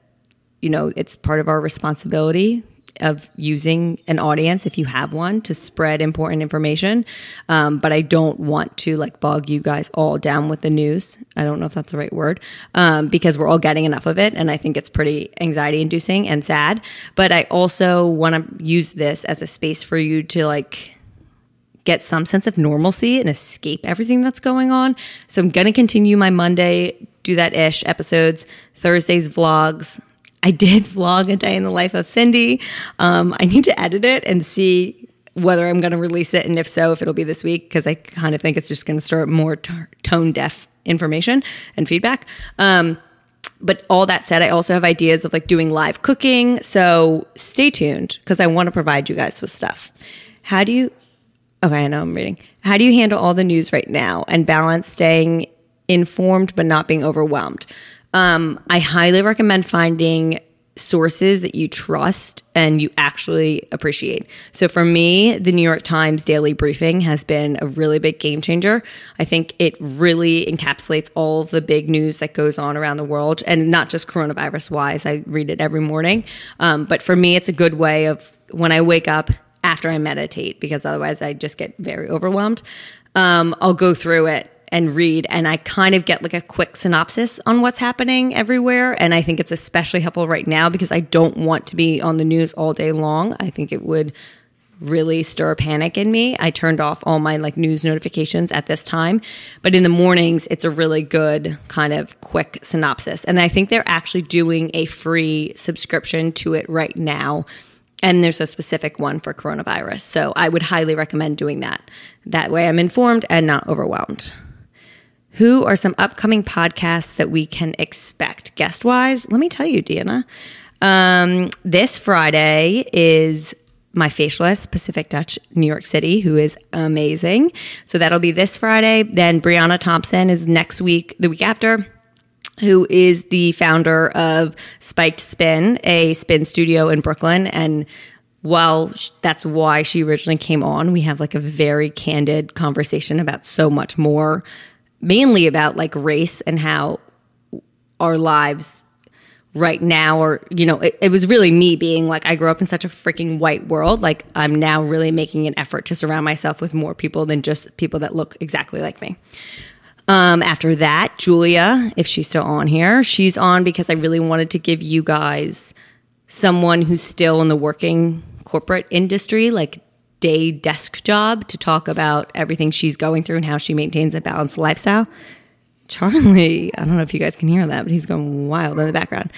you 0.62 0.70
know 0.70 0.92
it's 0.96 1.16
part 1.16 1.40
of 1.40 1.48
our 1.48 1.60
responsibility 1.60 2.64
of 3.02 3.30
using 3.36 4.00
an 4.08 4.20
audience 4.20 4.66
if 4.66 4.78
you 4.78 4.86
have 4.86 5.14
one 5.14 5.42
to 5.42 5.54
spread 5.54 6.02
important 6.02 6.42
information. 6.42 7.06
Um, 7.50 7.78
but 7.78 7.92
I 7.92 8.02
don't 8.02 8.40
want 8.40 8.76
to 8.78 8.98
like 8.98 9.20
bog 9.20 9.50
you 9.50 9.60
guys 9.60 9.90
all 9.94 10.18
down 10.18 10.50
with 10.50 10.62
the 10.62 10.70
news. 10.70 11.18
I 11.36 11.44
don't 11.44 11.60
know 11.60 11.66
if 11.66 11.74
that's 11.74 11.92
the 11.92 11.98
right 11.98 12.14
word 12.14 12.40
um, 12.74 13.08
because 13.08 13.38
we're 13.38 13.48
all 13.48 13.60
getting 13.60 13.86
enough 13.86 14.06
of 14.06 14.18
it. 14.18 14.34
And 14.34 14.50
I 14.50 14.58
think 14.58 14.78
it's 14.78 14.90
pretty 14.90 15.34
anxiety 15.42 15.82
inducing 15.82 16.28
and 16.28 16.44
sad. 16.44 16.82
But 17.16 17.32
I 17.32 17.44
also 17.52 18.08
want 18.08 18.58
to 18.60 18.64
use 18.64 18.92
this 18.92 19.26
as 19.26 19.42
a 19.42 19.48
space 19.48 19.84
for 19.84 19.98
you 19.98 20.24
to 20.24 20.46
like 20.46 20.96
get 21.86 22.04
some 22.04 22.26
sense 22.26 22.48
of 22.48 22.58
normalcy 22.58 23.20
and 23.20 23.30
escape 23.30 23.82
everything 23.84 24.22
that's 24.22 24.40
going 24.40 24.72
on. 24.72 24.96
So 25.28 25.42
I'm 25.42 25.50
going 25.50 25.66
to 25.66 25.72
continue 25.72 26.18
my 26.18 26.32
Monday, 26.32 27.08
do 27.24 27.36
that 27.36 27.56
ish 27.56 27.84
episodes, 27.86 28.46
Thursdays 28.74 29.30
vlogs, 29.30 30.02
I 30.46 30.52
did 30.52 30.84
vlog 30.96 31.32
a 31.32 31.36
day 31.36 31.56
in 31.56 31.64
the 31.64 31.72
life 31.72 31.94
of 31.94 32.08
Cindy. 32.08 32.62
Um, 33.00 33.36
I 33.40 33.46
need 33.46 33.66
to 33.66 33.78
edit 33.80 34.06
it 34.06 34.24
and 34.26 34.46
see 34.46 35.10
whether 35.34 35.68
I'm 35.68 35.82
going 35.82 35.92
to 35.92 35.98
release 35.98 36.34
it, 36.34 36.46
and 36.46 36.58
if 36.58 36.68
so, 36.68 36.94
if 36.94 37.02
it'll 37.02 37.14
be 37.14 37.26
this 37.26 37.44
week, 37.44 37.64
because 37.64 37.86
I 37.86 37.96
kind 37.96 38.34
of 38.34 38.40
think 38.40 38.56
it's 38.56 38.70
just 38.70 38.86
going 38.86 38.96
to 38.96 39.02
start 39.02 39.28
more 39.28 39.58
t- 39.58 39.74
tone 40.02 40.32
deaf 40.32 40.66
information 40.86 41.44
and 41.76 41.90
feedback. 41.90 42.26
Um, 42.58 42.98
but 43.60 43.86
all 43.90 44.06
that 44.06 44.28
said, 44.28 44.42
I 44.42 44.50
also 44.50 44.74
have 44.74 44.84
ideas 44.84 45.26
of 45.26 45.34
like 45.34 45.48
doing 45.48 45.72
live 45.72 46.04
cooking. 46.04 46.62
So 46.64 47.28
stay 47.36 47.70
tuned 47.70 48.18
because 48.22 48.40
I 48.40 48.48
want 48.48 48.68
to 48.68 48.72
provide 48.72 49.10
you 49.10 49.16
guys 49.16 49.42
with 49.42 49.52
stuff. 49.52 49.92
How 50.44 50.64
do 50.64 50.72
you, 50.72 50.92
okay, 51.64 51.86
I 51.86 51.88
know 51.88 52.02
I'm 52.02 52.14
reading. 52.14 52.38
How 52.62 52.78
do 52.78 52.84
you 52.84 52.94
handle 52.94 53.20
all 53.20 53.34
the 53.34 53.44
news 53.44 53.74
right 53.74 53.90
now 53.90 54.24
and 54.28 54.46
balance 54.46 54.88
staying 54.88 55.48
informed 55.88 56.56
but 56.56 56.66
not 56.66 56.88
being 56.88 57.04
overwhelmed? 57.04 57.66
Um, 58.16 58.60
I 58.70 58.80
highly 58.80 59.22
recommend 59.22 59.66
finding 59.66 60.40
sources 60.78 61.42
that 61.42 61.56
you 61.56 61.68
trust 61.68 62.44
and 62.54 62.82
you 62.82 62.90
actually 62.98 63.68
appreciate. 63.72 64.28
So 64.52 64.68
for 64.68 64.84
me, 64.84 65.38
the 65.38 65.52
New 65.52 65.62
York 65.62 65.84
Times 65.84 66.24
daily 66.24 66.54
briefing 66.54 67.02
has 67.02 67.24
been 67.24 67.58
a 67.62 67.68
really 67.68 68.00
big 68.00 68.20
game 68.20 68.42
changer. 68.42 68.84
I 69.20 69.26
think 69.26 69.54
it 69.60 69.76
really 69.80 70.46
encapsulates 70.46 71.10
all 71.16 71.42
of 71.42 71.52
the 71.52 71.62
big 71.62 71.90
news 71.90 72.18
that 72.20 72.34
goes 72.34 72.58
on 72.58 72.76
around 72.78 72.98
the 72.98 73.06
world 73.06 73.44
and 73.48 73.70
not 73.70 73.90
just 73.90 74.08
coronavirus 74.08 74.72
wise. 74.72 75.06
I 75.06 75.24
read 75.26 75.50
it 75.50 75.62
every 75.62 75.82
morning. 75.82 76.26
Um, 76.60 76.86
but 76.86 77.02
for 77.02 77.16
me, 77.16 77.36
it's 77.36 77.48
a 77.48 77.54
good 77.54 77.76
way 77.76 78.06
of 78.06 78.32
when 78.52 78.72
I 78.72 78.82
wake 78.82 79.08
up 79.08 79.30
after 79.64 79.90
I 79.90 79.98
meditate, 79.98 80.60
because 80.60 80.86
otherwise 80.86 81.22
I 81.22 81.34
just 81.34 81.58
get 81.58 81.76
very 81.80 82.10
overwhelmed. 82.10 82.62
Um, 83.16 83.56
I'll 83.62 83.74
go 83.74 83.94
through 83.94 84.28
it 84.28 84.52
and 84.76 84.94
read 84.94 85.26
and 85.30 85.48
I 85.48 85.56
kind 85.56 85.96
of 85.96 86.04
get 86.04 86.22
like 86.22 86.34
a 86.34 86.42
quick 86.42 86.76
synopsis 86.76 87.40
on 87.46 87.62
what's 87.62 87.78
happening 87.78 88.36
everywhere 88.36 89.02
and 89.02 89.14
I 89.14 89.22
think 89.22 89.40
it's 89.40 89.54
especially 89.54 90.02
helpful 90.02 90.28
right 90.28 90.46
now 90.46 90.70
because 90.70 90.92
I 90.92 91.00
don't 91.00 91.38
want 91.38 91.68
to 91.68 91.78
be 91.78 92.02
on 92.02 92.18
the 92.18 92.26
news 92.26 92.52
all 92.54 92.74
day 92.74 92.92
long. 92.92 93.38
I 93.40 93.52
think 93.52 93.72
it 93.72 93.84
would 93.84 94.12
really 94.82 95.24
stir 95.24 95.56
panic 95.56 95.98
in 95.98 96.12
me. 96.12 96.36
I 96.42 96.52
turned 96.52 96.82
off 96.82 97.02
all 97.04 97.20
my 97.20 97.38
like 97.38 97.56
news 97.56 97.86
notifications 97.86 98.52
at 98.52 98.66
this 98.66 98.84
time, 98.84 99.22
but 99.62 99.76
in 99.76 99.84
the 99.84 99.88
mornings 99.90 100.46
it's 100.52 100.66
a 100.66 100.70
really 100.70 101.04
good 101.04 101.58
kind 101.70 101.94
of 101.94 102.20
quick 102.20 102.60
synopsis. 102.62 103.24
And 103.24 103.40
I 103.40 103.48
think 103.48 103.70
they're 103.70 103.88
actually 103.88 104.24
doing 104.24 104.72
a 104.74 104.84
free 104.88 105.54
subscription 105.56 106.34
to 106.34 106.54
it 106.54 106.70
right 106.70 106.98
now. 106.98 107.46
And 108.04 108.22
there's 108.22 108.42
a 108.42 108.46
specific 108.46 109.00
one 109.00 109.22
for 109.22 109.34
coronavirus. 109.34 110.02
So 110.02 110.34
I 110.36 110.50
would 110.50 110.64
highly 110.64 110.96
recommend 110.96 111.38
doing 111.38 111.62
that. 111.62 111.90
That 112.26 112.52
way 112.52 112.68
I'm 112.68 112.78
informed 112.78 113.26
and 113.30 113.48
not 113.48 113.70
overwhelmed. 113.70 114.34
Who 115.36 115.66
are 115.66 115.76
some 115.76 115.96
upcoming 115.98 116.44
podcasts 116.44 117.16
that 117.16 117.30
we 117.30 117.46
can 117.46 117.76
expect 117.78 118.56
guest 118.56 118.86
wise? 118.86 119.30
Let 119.30 119.40
me 119.40 119.50
tell 119.50 119.66
you, 119.66 119.84
Deanna. 119.84 120.24
Um, 120.82 121.52
this 121.64 121.98
Friday 121.98 122.86
is 122.94 123.54
my 123.94 124.08
facialist, 124.08 124.72
Pacific 124.72 125.10
Dutch, 125.10 125.38
New 125.54 125.68
York 125.68 125.86
City, 125.86 126.22
who 126.22 126.38
is 126.38 126.58
amazing. 126.72 127.52
So 127.86 127.98
that'll 127.98 128.20
be 128.20 128.32
this 128.32 128.56
Friday. 128.56 129.04
Then 129.04 129.42
Brianna 129.42 129.78
Thompson 129.78 130.30
is 130.30 130.48
next 130.48 130.82
week, 130.82 131.16
the 131.20 131.30
week 131.30 131.42
after 131.42 131.86
who 132.60 132.88
is 132.90 133.26
the 133.26 133.52
founder 133.54 134.10
of 134.12 134.56
Spiked 134.80 135.20
Spin, 135.20 135.80
a 135.84 136.14
spin 136.14 136.46
studio 136.46 136.88
in 136.88 137.02
Brooklyn. 137.02 137.48
And 137.48 137.86
while 138.42 138.94
that's 139.22 139.46
why 139.46 139.82
she 139.82 140.04
originally 140.04 140.38
came 140.38 140.64
on, 140.64 140.94
we 140.94 141.02
have 141.02 141.20
like 141.20 141.36
a 141.36 141.40
very 141.40 141.90
candid 141.90 142.54
conversation 142.54 143.20
about 143.20 143.46
so 143.46 143.70
much 143.70 143.98
more 143.98 144.44
mainly 145.02 145.48
about 145.48 145.76
like 145.76 145.96
race 145.96 146.42
and 146.42 146.60
how 146.60 147.00
our 148.00 148.18
lives 148.18 148.84
right 149.56 149.82
now 149.82 150.20
or 150.20 150.42
you 150.50 150.66
know 150.66 150.80
it, 150.82 150.98
it, 151.02 151.10
was 151.10 151.26
really 151.26 151.50
me 151.50 151.78
being 151.78 152.10
like 152.10 152.26
i 152.26 152.36
grew 152.36 152.50
up 152.50 152.60
in 152.60 152.68
such 152.68 152.84
a 152.84 152.90
freaking 152.90 153.40
white 153.40 153.66
world. 153.68 154.02
Like 154.02 154.26
i'm 154.36 154.54
now 154.54 154.84
really 154.84 155.12
making 155.12 155.48
an 155.48 155.58
effort 155.58 155.86
to 155.86 155.96
surround 155.96 156.26
myself 156.26 156.60
with 156.60 156.74
more 156.74 156.94
people 156.94 157.26
than 157.26 157.42
just 157.42 157.76
people 157.78 158.00
that 158.02 158.14
look 158.14 158.36
exactly 158.42 158.82
like 158.82 159.02
me. 159.02 159.16
Um, 160.08 160.44
after 160.44 160.76
that 160.76 161.18
julia 161.18 161.92
if 161.98 162.06
she's 162.06 162.28
still 162.28 162.44
on 162.44 162.68
here 162.68 163.04
she's 163.04 163.40
on 163.40 163.64
because 163.64 163.90
i 163.90 163.94
really 163.94 164.20
wanted 164.20 164.52
to 164.52 164.60
give 164.60 164.84
you 164.84 165.02
guys 165.02 165.74
someone 166.28 166.84
who's 166.84 167.02
still 167.02 167.42
in 167.42 167.48
the 167.48 167.56
working 167.56 168.22
corporate 168.44 168.86
industry 168.92 169.50
like 169.50 169.82
day 170.26 170.52
desk 170.52 171.04
job 171.04 171.48
to 171.48 171.56
talk 171.56 171.88
about 171.88 172.32
everything 172.34 172.72
she's 172.72 172.98
going 172.98 173.22
through 173.22 173.36
and 173.36 173.46
how 173.46 173.60
she 173.60 173.76
maintains 173.76 174.16
a 174.16 174.22
balanced 174.22 174.58
lifestyle. 174.58 175.08
Charlie, 175.88 176.76
I 176.76 176.84
don't 176.84 176.96
know 176.96 177.04
if 177.04 177.14
you 177.14 177.20
guys 177.20 177.38
can 177.38 177.48
hear 177.48 177.68
that, 177.68 177.84
but 177.84 177.92
he's 177.92 178.08
going 178.08 178.48
wild 178.48 178.80
in 178.80 178.88
the 178.88 178.92
background. 178.92 179.32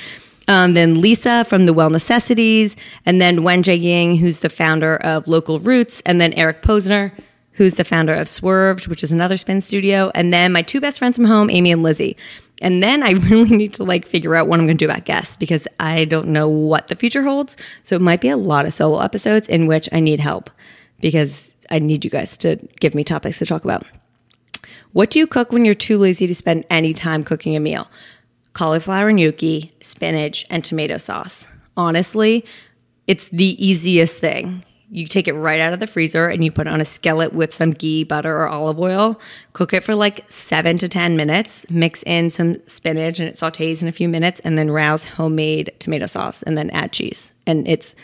Um, 0.48 0.76
then 0.76 1.02
Lisa 1.02 1.44
from 1.44 1.66
the 1.66 1.74
Well 1.74 1.90
Necessities, 1.90 2.78
and 3.06 3.20
then 3.20 3.44
Wen-Jay 3.44 3.76
Ying, 3.76 4.16
who's 4.16 4.40
the 4.40 4.50
founder 4.50 4.96
of 4.96 5.28
Local 5.28 5.60
Roots, 5.60 6.02
and 6.06 6.22
then 6.22 6.32
Eric 6.36 6.62
Posner, 6.62 7.12
who's 7.52 7.76
the 7.76 7.84
founder 7.84 8.14
of 8.14 8.30
Swerved, 8.30 8.88
which 8.88 9.04
is 9.04 9.12
another 9.12 9.36
spin 9.36 9.60
studio, 9.60 10.10
and 10.16 10.32
then 10.32 10.54
my 10.54 10.62
two 10.62 10.80
best 10.80 11.00
friends 11.00 11.18
from 11.18 11.26
home, 11.26 11.50
Amy 11.50 11.74
and 11.74 11.84
Lizzie. 11.84 12.16
And 12.62 12.82
then 12.82 13.04
I 13.04 13.12
really 13.30 13.58
need 13.58 13.74
to 13.74 13.84
like 13.84 14.06
figure 14.06 14.36
out 14.36 14.48
what 14.48 14.62
I'm 14.62 14.68
going 14.68 14.78
to 14.78 14.86
do 14.86 14.90
about 14.90 15.04
guests 15.04 15.36
because 15.36 15.68
I 15.82 16.06
don't 16.06 16.30
know 16.30 16.48
what 16.48 16.88
the 16.88 16.96
future 16.96 17.24
holds. 17.24 17.58
So 17.84 17.98
it 17.98 18.02
might 18.02 18.22
be 18.22 18.30
a 18.30 18.38
lot 18.38 18.66
of 18.66 18.74
solo 18.74 19.02
episodes 19.02 19.50
in 19.50 19.68
which 19.68 19.90
I 19.92 20.00
need 20.00 20.22
help 20.22 20.50
because 21.00 21.56
I 21.70 21.80
need 21.80 22.04
you 22.04 22.12
guys 22.12 22.38
to 22.40 22.56
give 22.80 22.96
me 22.96 23.04
topics 23.04 23.40
to 23.40 23.46
talk 23.46 23.64
about. 23.64 23.86
What 24.94 25.10
do 25.10 25.20
you 25.20 25.28
cook 25.28 25.52
when 25.52 25.66
you're 25.66 25.76
too 25.76 25.98
lazy 25.98 26.28
to 26.28 26.36
spend 26.36 26.66
any 26.70 26.94
time 26.94 27.24
cooking 27.24 27.56
a 27.56 27.60
meal? 27.60 27.90
Cauliflower 28.54 29.12
gnocchi, 29.12 29.74
spinach, 29.82 30.46
and 30.50 30.64
tomato 30.64 30.98
sauce. 30.98 31.48
Honestly, 31.76 32.46
it's 33.06 33.30
the 33.30 33.64
easiest 33.64 34.18
thing. 34.18 34.64
You 34.90 35.06
take 35.06 35.28
it 35.28 35.34
right 35.34 35.60
out 35.60 35.74
of 35.74 35.82
the 35.82 35.88
freezer 35.88 36.30
and 36.30 36.44
you 36.44 36.52
put 36.52 36.66
it 36.66 36.74
on 36.74 36.80
a 36.80 36.86
skillet 36.86 37.34
with 37.34 37.54
some 37.54 37.72
ghee, 37.72 38.06
butter, 38.06 38.34
or 38.36 38.48
olive 38.48 38.80
oil. 38.80 39.20
Cook 39.52 39.74
it 39.74 39.84
for 39.84 39.96
like 39.96 40.26
seven 40.32 40.78
to 40.78 40.88
10 40.88 41.18
minutes. 41.18 41.66
Mix 41.70 42.04
in 42.04 42.30
some 42.30 42.66
spinach 42.68 43.20
and 43.20 43.28
it 43.28 43.36
sautés 43.36 43.82
in 43.82 43.88
a 43.90 43.92
few 43.92 44.08
minutes, 44.08 44.40
and 44.42 44.58
then 44.58 44.72
Rao's 44.72 45.04
homemade 45.04 45.74
tomato 45.80 46.08
sauce 46.08 46.42
and 46.44 46.58
then 46.58 46.70
add 46.70 46.94
cheese. 46.94 47.34
And 47.46 47.68
it's 47.68 47.96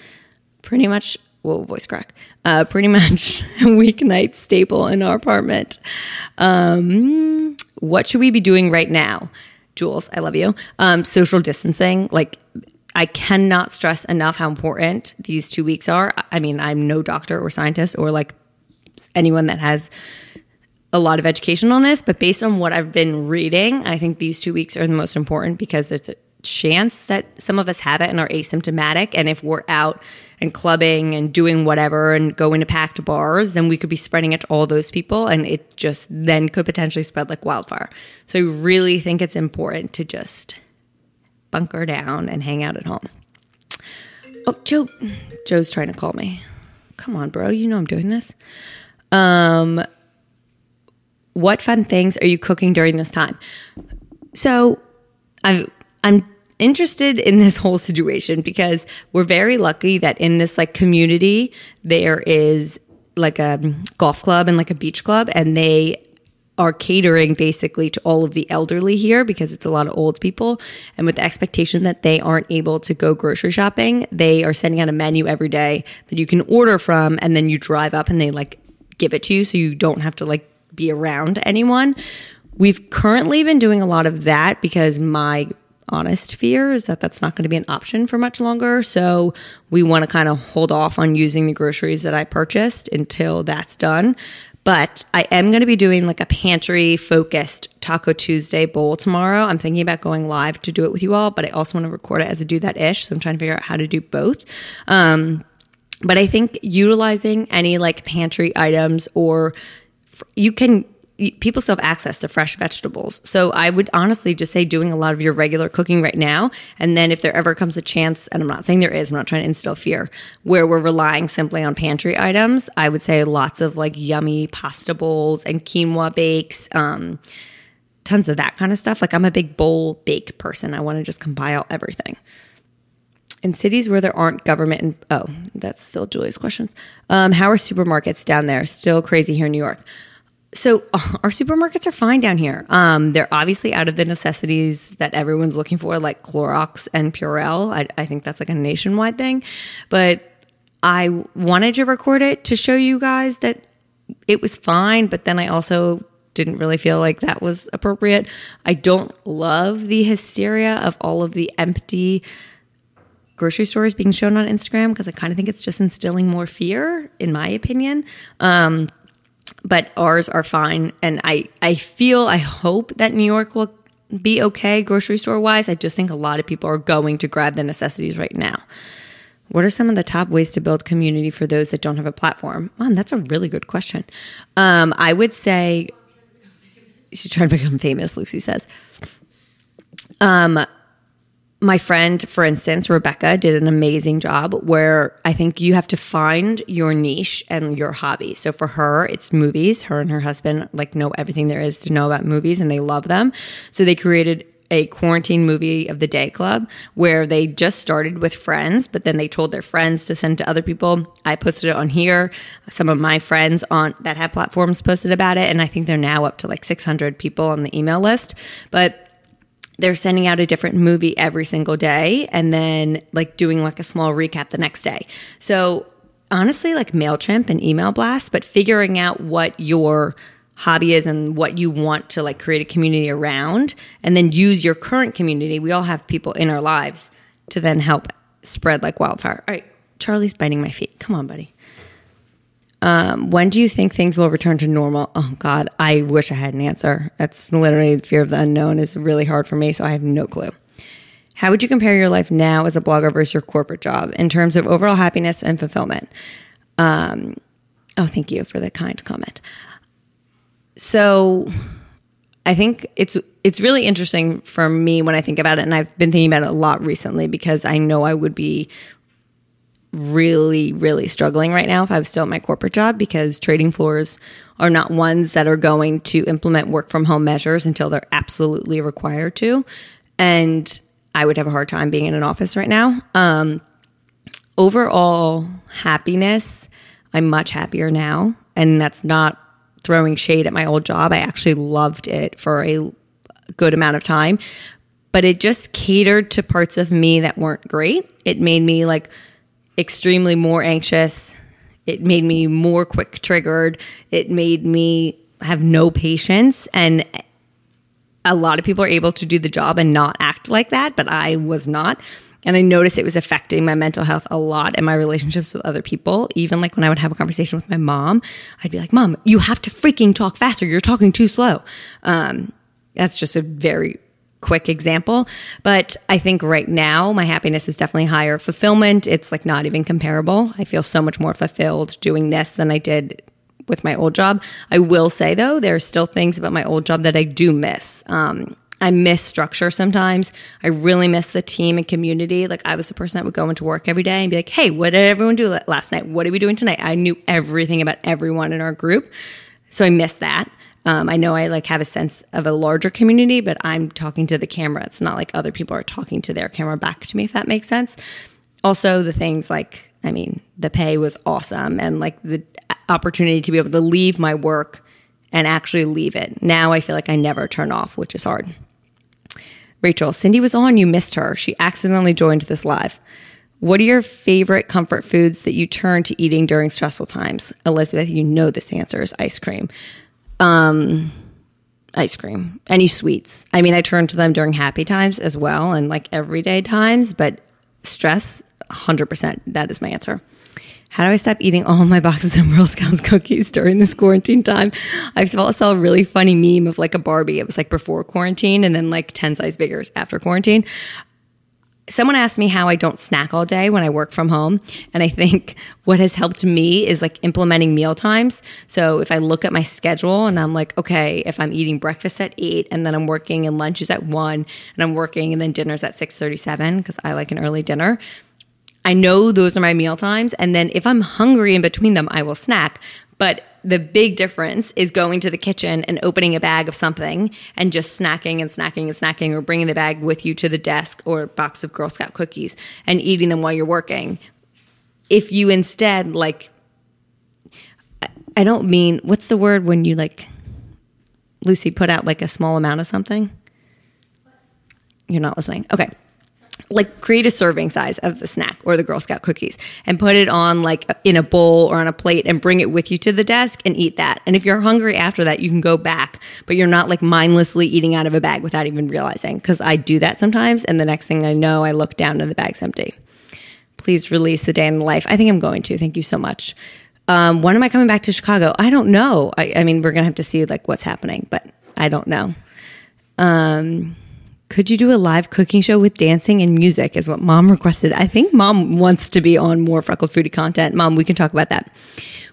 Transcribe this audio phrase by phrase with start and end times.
[0.62, 2.14] pretty much whoa, voice crack.
[2.44, 5.78] Uh, pretty much a weeknight staple in our apartment.
[6.40, 9.30] Um, what should we be doing right now?
[9.76, 10.56] Jules, I love you.
[10.80, 12.38] Um, social distancing, like
[12.96, 16.14] I cannot stress enough how important these two weeks are.
[16.32, 18.34] I mean, I'm no doctor or scientist or like
[19.16, 19.90] anyone that has
[20.92, 24.20] a lot of education on this, but based on what I've been reading, I think
[24.20, 26.10] these two weeks are the most important because it's
[26.44, 29.10] chance that some of us have it and are asymptomatic.
[29.14, 30.02] And if we're out
[30.40, 34.34] and clubbing and doing whatever and going to packed bars, then we could be spreading
[34.34, 35.28] it to all those people.
[35.28, 37.90] And it just then could potentially spread like wildfire.
[38.28, 40.58] So I really think it's important to just
[41.50, 43.04] bunker down and hang out at home.
[44.46, 44.90] Oh, Joe,
[45.48, 46.42] Joe's trying to call me.
[46.98, 47.50] Come on, bro.
[47.50, 48.34] You know I'm doing this.
[49.12, 49.82] Um,
[51.34, 53.38] what fun things are you cooking during this time?
[54.34, 54.82] So,
[55.44, 55.70] I'm
[56.04, 56.26] I'm
[56.64, 61.52] interested in this whole situation because we're very lucky that in this like community
[61.84, 62.80] there is
[63.18, 63.60] like a
[63.98, 66.02] golf club and like a beach club and they
[66.58, 70.22] are catering basically to all of the elderly here because it's a lot of old
[70.22, 70.62] people.
[70.98, 74.80] And with the expectation that they aren't able to go grocery shopping, they are sending
[74.80, 77.18] out a menu every day that you can order from.
[77.22, 78.60] And then you drive up and they like
[79.00, 81.96] give it to you so you don't have to like be around anyone.
[82.56, 85.50] We've currently been doing a lot of that because my
[85.90, 88.84] honest fear is that that's not going to be an option for much longer.
[88.84, 89.34] So
[89.70, 93.44] we want to kind of hold off on using the groceries that I purchased until
[93.44, 94.16] that's done.
[94.64, 99.44] But I am going to be doing like a pantry focused Taco Tuesday bowl tomorrow.
[99.44, 101.86] I'm thinking about going live to do it with you all, but I also want
[101.86, 103.08] to record it as a do that ish.
[103.08, 104.46] So I'm trying to figure out how to do both.
[104.88, 105.44] Um,
[106.02, 109.54] but I think utilizing any like pantry items or
[110.36, 110.86] you can
[111.18, 113.22] people still have access to fresh vegetables.
[113.24, 116.50] So I would honestly just say doing a lot of your regular cooking right now.
[116.80, 119.18] And then if there ever comes a chance, and I'm not saying there is, I'm
[119.18, 120.10] not trying to instill fear,
[120.42, 124.96] where we're relying simply on pantry items, I would say lots of like yummy pasta
[124.96, 126.68] bowls and quinoa bakes.
[126.74, 127.20] Um,
[128.04, 129.02] tons of that kind of stuff.
[129.02, 130.74] Like I'm a big bowl bake person.
[130.74, 132.18] I want to just compile everything.
[133.44, 136.74] In cities where there aren't government, and oh, that's still Julie's questions.
[137.10, 138.66] Um, how are supermarkets down there?
[138.66, 139.80] Still crazy here in New York.
[140.56, 140.84] So
[141.24, 142.66] our supermarkets are fine down here.
[142.70, 147.74] Um, they're obviously out of the necessities that everyone's looking for, like Clorox and Purell.
[147.74, 149.44] I, I think that's like a nationwide thing.
[149.90, 150.30] But
[150.82, 153.66] I wanted to record it to show you guys that
[154.28, 155.08] it was fine.
[155.08, 158.28] But then I also didn't really feel like that was appropriate.
[158.66, 162.24] I don't love the hysteria of all of the empty
[163.36, 166.48] grocery stores being shown on Instagram because I kind of think it's just instilling more
[166.48, 168.06] fear, in my opinion.
[168.40, 168.90] Um,
[169.64, 170.92] but ours are fine.
[171.02, 173.74] And I, I feel, I hope that New York will
[174.22, 175.70] be okay grocery store wise.
[175.70, 178.56] I just think a lot of people are going to grab the necessities right now.
[179.50, 182.06] What are some of the top ways to build community for those that don't have
[182.06, 182.72] a platform?
[182.78, 184.04] Mom, that's a really good question.
[184.58, 185.90] Um, I would say
[187.12, 188.68] she's trying to become famous, Lucy says.
[190.22, 190.60] Um,
[191.64, 195.98] my friend, for instance, Rebecca, did an amazing job where I think you have to
[195.98, 198.36] find your niche and your hobby.
[198.36, 199.84] So for her, it's movies.
[199.84, 202.82] Her and her husband like know everything there is to know about movies and they
[202.82, 203.32] love them.
[203.72, 208.34] So they created a quarantine movie of the day club where they just started with
[208.34, 211.14] friends, but then they told their friends to send to other people.
[211.26, 212.32] I posted it on here.
[212.70, 215.50] Some of my friends on that have platforms posted about it.
[215.50, 218.36] And I think they're now up to like 600 people on the email list.
[218.72, 219.13] But
[219.78, 223.84] they're sending out a different movie every single day and then like doing like a
[223.84, 225.08] small recap the next day.
[225.40, 225.86] So
[226.32, 230.16] honestly, like MailChimp and email blast, but figuring out what your
[230.56, 234.64] hobby is and what you want to like create a community around and then use
[234.64, 235.60] your current community.
[235.60, 237.10] We all have people in our lives
[237.50, 239.44] to then help spread like wildfire.
[239.48, 239.66] All right,
[240.00, 241.00] Charlie's biting my feet.
[241.00, 241.53] Come on, buddy.
[242.84, 245.10] Um, when do you think things will return to normal?
[245.16, 247.10] Oh God, I wish I had an answer.
[247.16, 250.04] That's literally the fear of the unknown is really hard for me, so I have
[250.04, 250.50] no clue.
[251.36, 254.28] How would you compare your life now as a blogger versus your corporate job in
[254.28, 256.10] terms of overall happiness and fulfillment?
[256.78, 257.38] Um,
[257.98, 259.40] oh, thank you for the kind comment.
[260.76, 261.48] So,
[262.46, 263.16] I think it's
[263.46, 266.44] it's really interesting for me when I think about it, and I've been thinking about
[266.44, 268.68] it a lot recently because I know I would be
[269.94, 273.72] really, really struggling right now if I was still at my corporate job because trading
[273.72, 274.20] floors
[274.60, 278.82] are not ones that are going to implement work from home measures until they're absolutely
[278.82, 279.64] required to.
[280.18, 280.82] And
[281.14, 283.02] I would have a hard time being in an office right now.
[283.14, 283.62] Um,
[284.58, 286.68] overall happiness,
[287.14, 288.36] I'm much happier now.
[288.56, 289.40] And that's not
[289.84, 291.12] throwing shade at my old job.
[291.12, 292.92] I actually loved it for a
[293.58, 294.40] good amount of time,
[295.12, 298.10] but it just catered to parts of me that weren't great.
[298.26, 299.10] It made me like,
[299.78, 301.36] extremely more anxious.
[301.86, 303.82] It made me more quick triggered.
[304.12, 306.68] It made me have no patience.
[306.74, 307.06] And
[308.26, 310.96] a lot of people are able to do the job and not act like that,
[310.96, 312.00] but I was not.
[312.46, 315.66] And I noticed it was affecting my mental health a lot and my relationships with
[315.66, 316.30] other people.
[316.36, 318.22] Even like when I would have a conversation with my mom,
[318.64, 320.66] I'd be like, Mom, you have to freaking talk faster.
[320.66, 321.62] You're talking too slow.
[322.04, 322.52] Um,
[322.96, 324.00] that's just a very
[324.44, 325.28] quick example.
[325.64, 328.38] But I think right now my happiness is definitely higher.
[328.38, 330.52] Fulfillment, it's like not even comparable.
[330.58, 333.22] I feel so much more fulfilled doing this than I did
[333.68, 334.44] with my old job.
[334.70, 337.54] I will say though, there are still things about my old job that I do
[337.54, 338.04] miss.
[338.08, 340.34] Um, I miss structure sometimes.
[340.62, 342.48] I really miss the team and community.
[342.48, 344.50] Like I was the person that would go into work every day and be like,
[344.50, 346.06] "Hey, what did everyone do last night?
[346.06, 349.10] What are we doing tonight?" I knew everything about everyone in our group,
[349.70, 350.52] so I miss that.
[350.86, 354.28] Um, I know I like have a sense of a larger community, but I'm talking
[354.28, 354.84] to the camera.
[354.84, 357.48] It's not like other people are talking to their camera back to me, if that
[357.48, 357.96] makes sense.
[358.64, 362.44] Also, the things like, I mean, the pay was awesome and like the
[362.90, 364.86] opportunity to be able to leave my work
[365.32, 366.42] and actually leave it.
[366.42, 368.54] Now I feel like I never turn off, which is hard.
[369.82, 370.78] Rachel, Cindy was on.
[370.78, 371.36] You missed her.
[371.36, 373.00] She accidentally joined this live.
[373.60, 377.54] What are your favorite comfort foods that you turn to eating during stressful times?
[377.66, 379.70] Elizabeth, you know this answer is ice cream.
[380.44, 381.12] Um,
[381.96, 382.60] ice cream.
[382.68, 383.46] Any sweets.
[383.54, 387.14] I mean, I turn to them during happy times as well and like everyday times,
[387.14, 387.40] but
[387.84, 389.40] stress, 100%.
[389.48, 390.22] That is my answer.
[390.90, 394.44] How do I stop eating all my boxes of Girl Scouts cookies during this quarantine
[394.44, 394.72] time?
[395.16, 397.40] I saw a really funny meme of like a Barbie.
[397.40, 400.66] It was like before quarantine and then like 10 size bigger after quarantine.
[401.90, 404.62] Someone asked me how I don't snack all day when I work from home.
[404.94, 408.42] And I think what has helped me is like implementing meal times.
[408.68, 412.22] So if I look at my schedule and I'm like, okay, if I'm eating breakfast
[412.22, 415.42] at eight and then I'm working and lunch is at one and I'm working and
[415.42, 418.00] then dinner's at 637 because I like an early dinner
[418.86, 420.34] I know those are my meal times.
[420.34, 422.82] And then if I'm hungry in between them, I will snack.
[423.18, 427.34] But the big difference is going to the kitchen and opening a bag of something
[427.56, 430.58] and just snacking and snacking and snacking or bringing the bag with you to the
[430.58, 434.20] desk or box of Girl Scout cookies and eating them while you're working.
[435.10, 436.50] If you instead like,
[438.36, 440.28] I don't mean, what's the word when you like,
[441.46, 443.30] Lucy put out like a small amount of something?
[445.08, 445.66] You're not listening.
[445.72, 445.90] Okay
[446.70, 450.16] like create a serving size of the snack or the Girl Scout cookies and put
[450.16, 452.98] it on like in a bowl or on a plate and bring it with you
[453.00, 454.22] to the desk and eat that.
[454.26, 457.68] And if you're hungry after that, you can go back, but you're not like mindlessly
[457.68, 459.40] eating out of a bag without even realizing.
[459.40, 460.66] Cause I do that sometimes.
[460.66, 462.94] And the next thing I know, I look down and the bag's empty.
[463.78, 465.06] Please release the day in the life.
[465.10, 465.78] I think I'm going to.
[465.78, 466.56] Thank you so much.
[467.08, 468.54] Um, when am I coming back to Chicago?
[468.58, 469.32] I don't know.
[469.38, 472.08] I, I mean, we're going to have to see like what's happening, but I don't
[472.08, 472.34] know.
[473.18, 473.96] Um,
[474.54, 477.92] could you do a live cooking show with dancing and music is what mom requested.
[477.92, 480.76] I think mom wants to be on more freckled foodie content.
[480.76, 481.72] Mom, we can talk about that.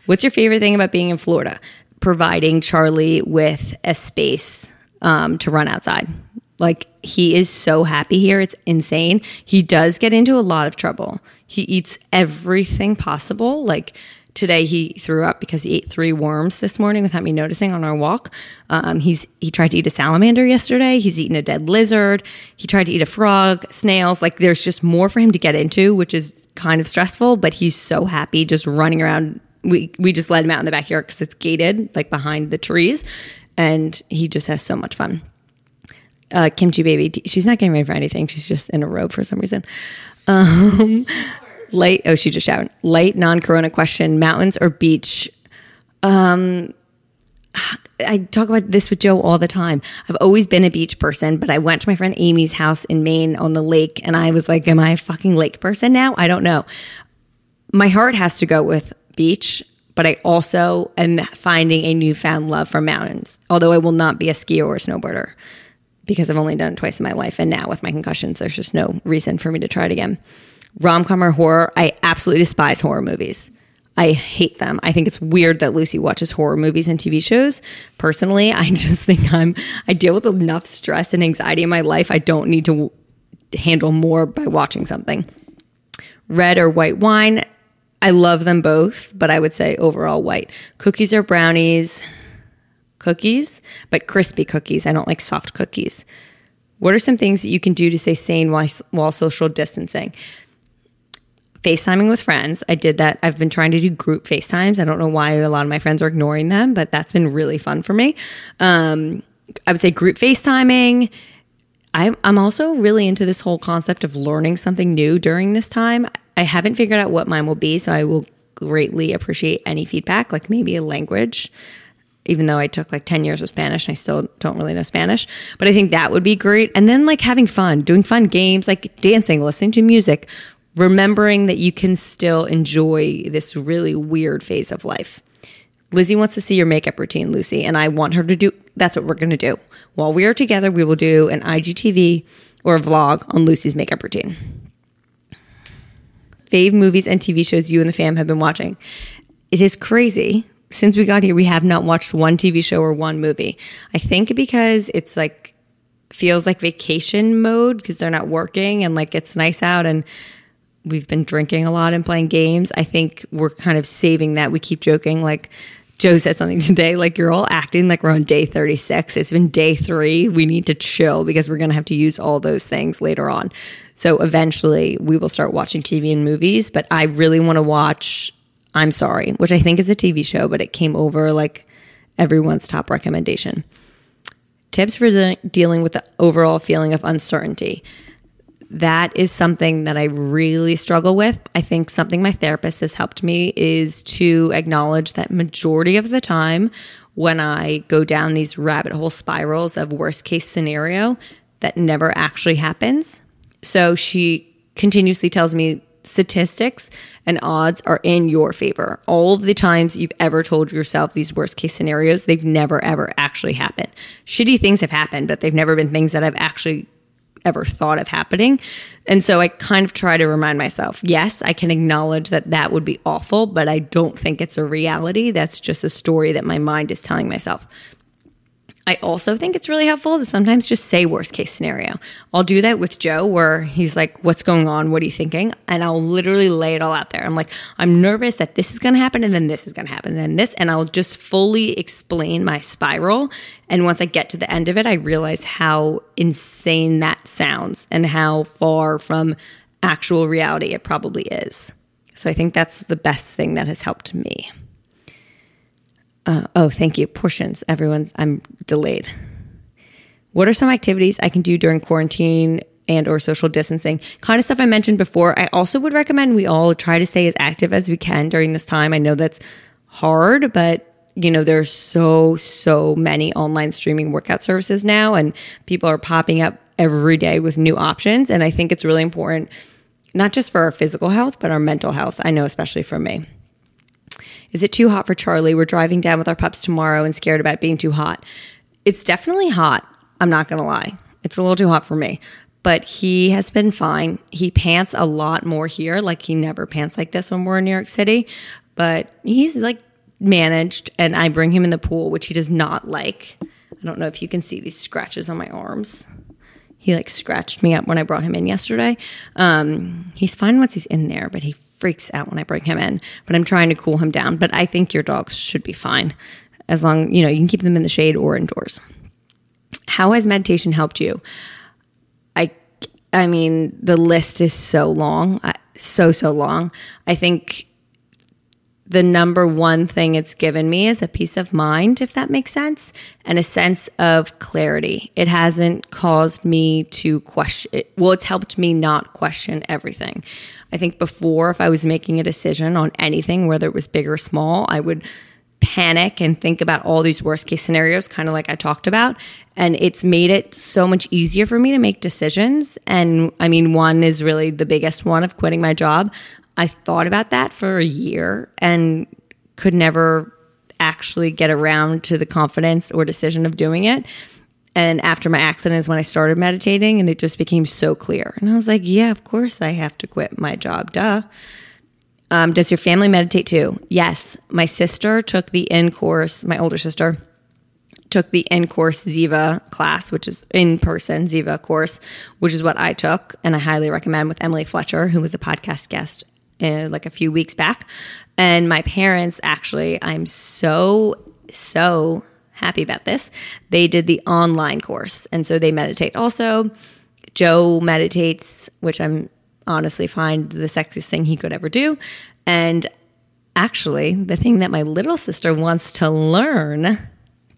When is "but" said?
27.37-27.53, 51.37-51.51, 59.95-60.07, 89.17-89.31, 93.91-94.07, 106.73-106.91, 125.59-125.69, 176.71-176.87, 180.49-180.61, 215.29-215.41, 223.47-223.69, 270.53-270.87, 281.41-281.51, 292.63-292.85, 298.75-299.13, 311.31-311.43, 313.27-313.37, 314.39-314.55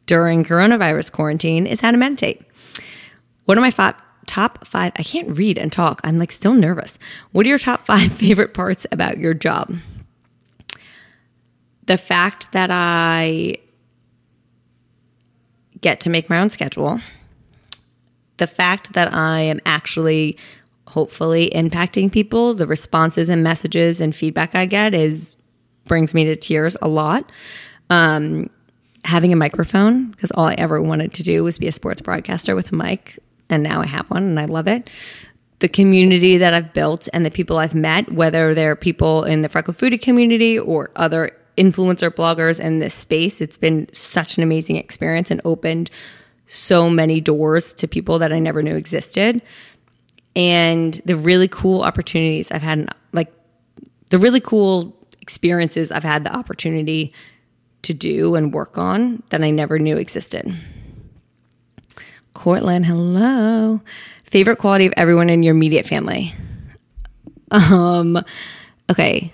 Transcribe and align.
during 0.07 0.45
coronavirus 0.45 1.13
quarantine 1.13 1.67
is 1.67 1.81
how 1.81 1.91
to 1.91 1.97
meditate. 1.97 2.43
What 3.45 3.57
are 3.57 3.61
my 3.61 3.71
five, 3.71 3.95
top 4.33 4.67
five? 4.67 4.93
I 4.97 5.03
can't 5.03 5.29
read 5.37 5.59
and 5.59 5.71
talk. 5.71 6.01
I'm 6.05 6.19
like 6.19 6.33
still 6.33 6.55
nervous. 6.55 6.99
What 7.33 7.45
are 7.45 7.51
your 7.51 7.59
top 7.59 7.85
five 7.85 8.13
favorite 8.25 8.55
parts 8.55 8.87
about 8.91 9.19
your 9.19 9.35
job? 9.35 9.77
The 11.87 11.99
fact 11.99 12.53
that 12.53 12.71
I 12.73 13.57
get 15.83 16.01
to 16.01 16.11
make 16.11 16.31
my 16.31 16.39
own 16.39 16.49
schedule, 16.49 17.01
the 18.39 18.47
fact 18.47 18.95
that 18.95 19.13
I 19.13 19.41
am 19.41 19.61
actually 19.67 20.39
hopefully 20.89 21.51
impacting 21.55 22.11
people, 22.11 22.55
the 22.55 22.67
responses 22.67 23.29
and 23.29 23.43
messages 23.43 24.01
and 24.01 24.17
feedback 24.17 24.55
I 24.55 24.65
get 24.65 24.95
is 24.95 25.37
brings 25.85 26.15
me 26.15 26.25
to 26.25 26.37
tears 26.37 26.77
a 26.81 26.89
lot. 26.89 27.31
Um, 27.91 28.49
having 29.05 29.33
a 29.33 29.37
microphone 29.37 30.11
because 30.13 30.31
all 30.31 30.47
I 30.47 30.55
ever 30.55 30.81
wanted 30.81 31.13
to 31.15 31.23
do 31.23 31.45
was 31.45 31.59
be 31.59 31.67
a 31.67 31.73
sports 31.73 32.01
broadcaster 32.01 32.55
with 32.55 32.73
a 32.73 32.77
mic, 32.77 33.19
and 33.53 33.63
now 33.63 33.81
I 33.81 33.87
have 33.87 34.11
one 34.11 34.25
and 34.25 34.41
I 34.41 34.47
love 34.47 34.67
it. 34.67 34.89
The 35.61 35.69
community 35.69 36.39
that 36.39 36.55
I've 36.55 36.73
built 36.73 37.09
and 37.13 37.25
the 37.25 37.31
people 37.31 37.59
I've 37.59 37.75
met, 37.75 38.11
whether 38.13 38.55
they're 38.55 38.75
people 38.75 39.25
in 39.25 39.43
the 39.43 39.49
freckle 39.49 39.75
Foodie 39.75 40.01
community 40.01 40.59
or 40.59 40.91
other 40.97 41.31
influencer 41.57 42.11
bloggers 42.11 42.59
in 42.59 42.79
this 42.79 42.95
space, 42.95 43.41
it's 43.41 43.59
been 43.59 43.89
such 43.93 44.37
an 44.37 44.43
amazing 44.43 44.77
experience 44.77 45.31
and 45.31 45.41
opened 45.45 45.91
so 46.47 46.91
many 46.91 47.21
doors 47.21 47.73
to 47.75 47.87
people 47.87 48.19
that 48.19 48.33
I 48.33 48.39
never 48.39 48.63
knew 48.63 48.75
existed. 48.75 49.43
And 50.35 50.95
the 51.05 51.17
really 51.17 51.49
cool 51.49 51.83
opportunities 51.83 52.51
I've 52.51 52.63
had, 52.63 52.93
like 53.13 53.33
the 54.11 54.19
really 54.19 54.41
cool 54.41 54.97
experiences 55.21 55.93
I've 55.93 56.03
had 56.03 56.25
the 56.25 56.35
opportunity 56.35 57.13
to 57.83 57.95
do 57.95 58.35
and 58.35 58.53
work 58.53 58.79
on 58.79 59.23
that 59.29 59.43
I 59.43 59.51
never 59.51 59.79
knew 59.79 59.97
existed. 59.97 60.55
Cortland, 62.35 62.87
hello. 62.87 63.81
Favorite 64.25 64.57
quality 64.57 64.87
of 64.87 64.95
everyone 64.97 65.31
in 65.31 65.43
your 65.43 65.55
immediate 65.55 65.87
family? 65.87 66.35
Um, 67.51 68.19
okay. 68.91 69.33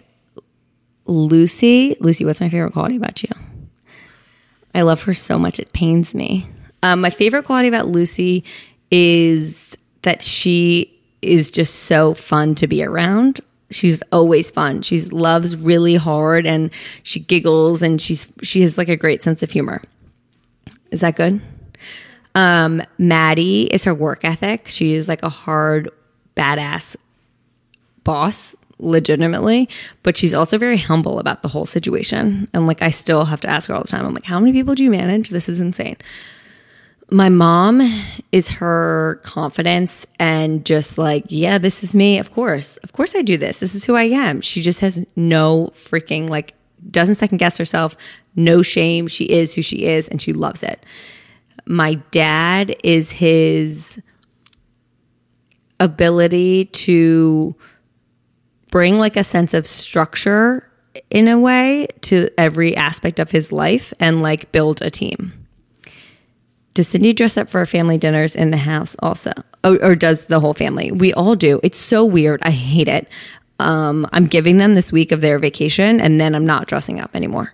Lucy, 1.06 1.96
Lucy, 2.00 2.24
what's 2.24 2.40
my 2.40 2.48
favorite 2.48 2.72
quality 2.72 2.96
about 2.96 3.22
you? 3.22 3.30
I 4.74 4.82
love 4.82 5.02
her 5.02 5.14
so 5.14 5.38
much, 5.38 5.58
it 5.58 5.72
pains 5.72 6.14
me. 6.14 6.46
Um, 6.82 7.00
my 7.00 7.10
favorite 7.10 7.44
quality 7.44 7.68
about 7.68 7.86
Lucy 7.86 8.44
is 8.90 9.76
that 10.02 10.22
she 10.22 10.94
is 11.22 11.50
just 11.50 11.74
so 11.84 12.14
fun 12.14 12.54
to 12.56 12.66
be 12.66 12.84
around. 12.84 13.40
She's 13.70 14.02
always 14.12 14.50
fun. 14.50 14.82
She 14.82 15.00
loves 15.02 15.56
really 15.56 15.96
hard 15.96 16.46
and 16.46 16.70
she 17.02 17.20
giggles 17.20 17.82
and 17.82 18.00
she's 18.00 18.26
she 18.42 18.62
has 18.62 18.78
like 18.78 18.88
a 18.88 18.96
great 18.96 19.22
sense 19.22 19.42
of 19.42 19.50
humor. 19.50 19.82
Is 20.90 21.00
that 21.00 21.16
good? 21.16 21.40
Um, 22.38 22.80
Maddie 22.98 23.64
is 23.64 23.82
her 23.82 23.92
work 23.92 24.24
ethic. 24.24 24.68
She 24.68 24.94
is 24.94 25.08
like 25.08 25.24
a 25.24 25.28
hard, 25.28 25.90
badass 26.36 26.94
boss, 28.04 28.54
legitimately, 28.78 29.68
but 30.04 30.16
she's 30.16 30.32
also 30.32 30.56
very 30.56 30.76
humble 30.76 31.18
about 31.18 31.42
the 31.42 31.48
whole 31.48 31.66
situation. 31.66 32.46
And 32.54 32.68
like, 32.68 32.80
I 32.80 32.92
still 32.92 33.24
have 33.24 33.40
to 33.40 33.48
ask 33.50 33.68
her 33.68 33.74
all 33.74 33.82
the 33.82 33.88
time. 33.88 34.06
I'm 34.06 34.14
like, 34.14 34.24
how 34.24 34.38
many 34.38 34.52
people 34.52 34.76
do 34.76 34.84
you 34.84 34.90
manage? 34.90 35.30
This 35.30 35.48
is 35.48 35.60
insane. 35.60 35.96
My 37.10 37.28
mom 37.28 37.80
is 38.30 38.48
her 38.50 39.18
confidence 39.24 40.06
and 40.20 40.64
just 40.64 40.96
like, 40.96 41.24
yeah, 41.26 41.58
this 41.58 41.82
is 41.82 41.92
me. 41.92 42.20
Of 42.20 42.30
course. 42.30 42.76
Of 42.78 42.92
course 42.92 43.16
I 43.16 43.22
do 43.22 43.36
this. 43.36 43.58
This 43.58 43.74
is 43.74 43.84
who 43.84 43.96
I 43.96 44.04
am. 44.04 44.42
She 44.42 44.62
just 44.62 44.78
has 44.78 45.04
no 45.16 45.72
freaking 45.74 46.28
like, 46.28 46.54
doesn't 46.88 47.16
second 47.16 47.38
guess 47.38 47.56
herself, 47.56 47.96
no 48.36 48.62
shame. 48.62 49.08
She 49.08 49.24
is 49.24 49.56
who 49.56 49.62
she 49.62 49.86
is 49.86 50.06
and 50.06 50.22
she 50.22 50.32
loves 50.32 50.62
it. 50.62 50.86
My 51.68 51.94
dad 52.10 52.74
is 52.82 53.10
his 53.10 54.00
ability 55.78 56.64
to 56.64 57.54
bring 58.70 58.98
like 58.98 59.18
a 59.18 59.22
sense 59.22 59.52
of 59.52 59.66
structure 59.66 60.66
in 61.10 61.28
a 61.28 61.38
way 61.38 61.86
to 62.00 62.30
every 62.38 62.74
aspect 62.74 63.18
of 63.18 63.30
his 63.30 63.52
life 63.52 63.92
and 64.00 64.22
like 64.22 64.50
build 64.50 64.80
a 64.80 64.88
team. 64.88 65.46
Does 66.72 66.88
Cindy 66.88 67.12
dress 67.12 67.36
up 67.36 67.50
for 67.50 67.64
family 67.66 67.98
dinners 67.98 68.34
in 68.34 68.50
the 68.50 68.56
house 68.56 68.96
also? 69.00 69.32
Or, 69.62 69.82
or 69.84 69.94
does 69.94 70.26
the 70.26 70.40
whole 70.40 70.54
family? 70.54 70.90
We 70.90 71.12
all 71.12 71.36
do. 71.36 71.60
It's 71.62 71.78
so 71.78 72.02
weird. 72.02 72.40
I 72.42 72.50
hate 72.50 72.88
it. 72.88 73.08
Um, 73.58 74.08
I'm 74.14 74.26
giving 74.26 74.56
them 74.56 74.74
this 74.74 74.90
week 74.90 75.12
of 75.12 75.20
their 75.20 75.38
vacation 75.38 76.00
and 76.00 76.18
then 76.18 76.34
I'm 76.34 76.46
not 76.46 76.66
dressing 76.66 76.98
up 76.98 77.14
anymore. 77.14 77.52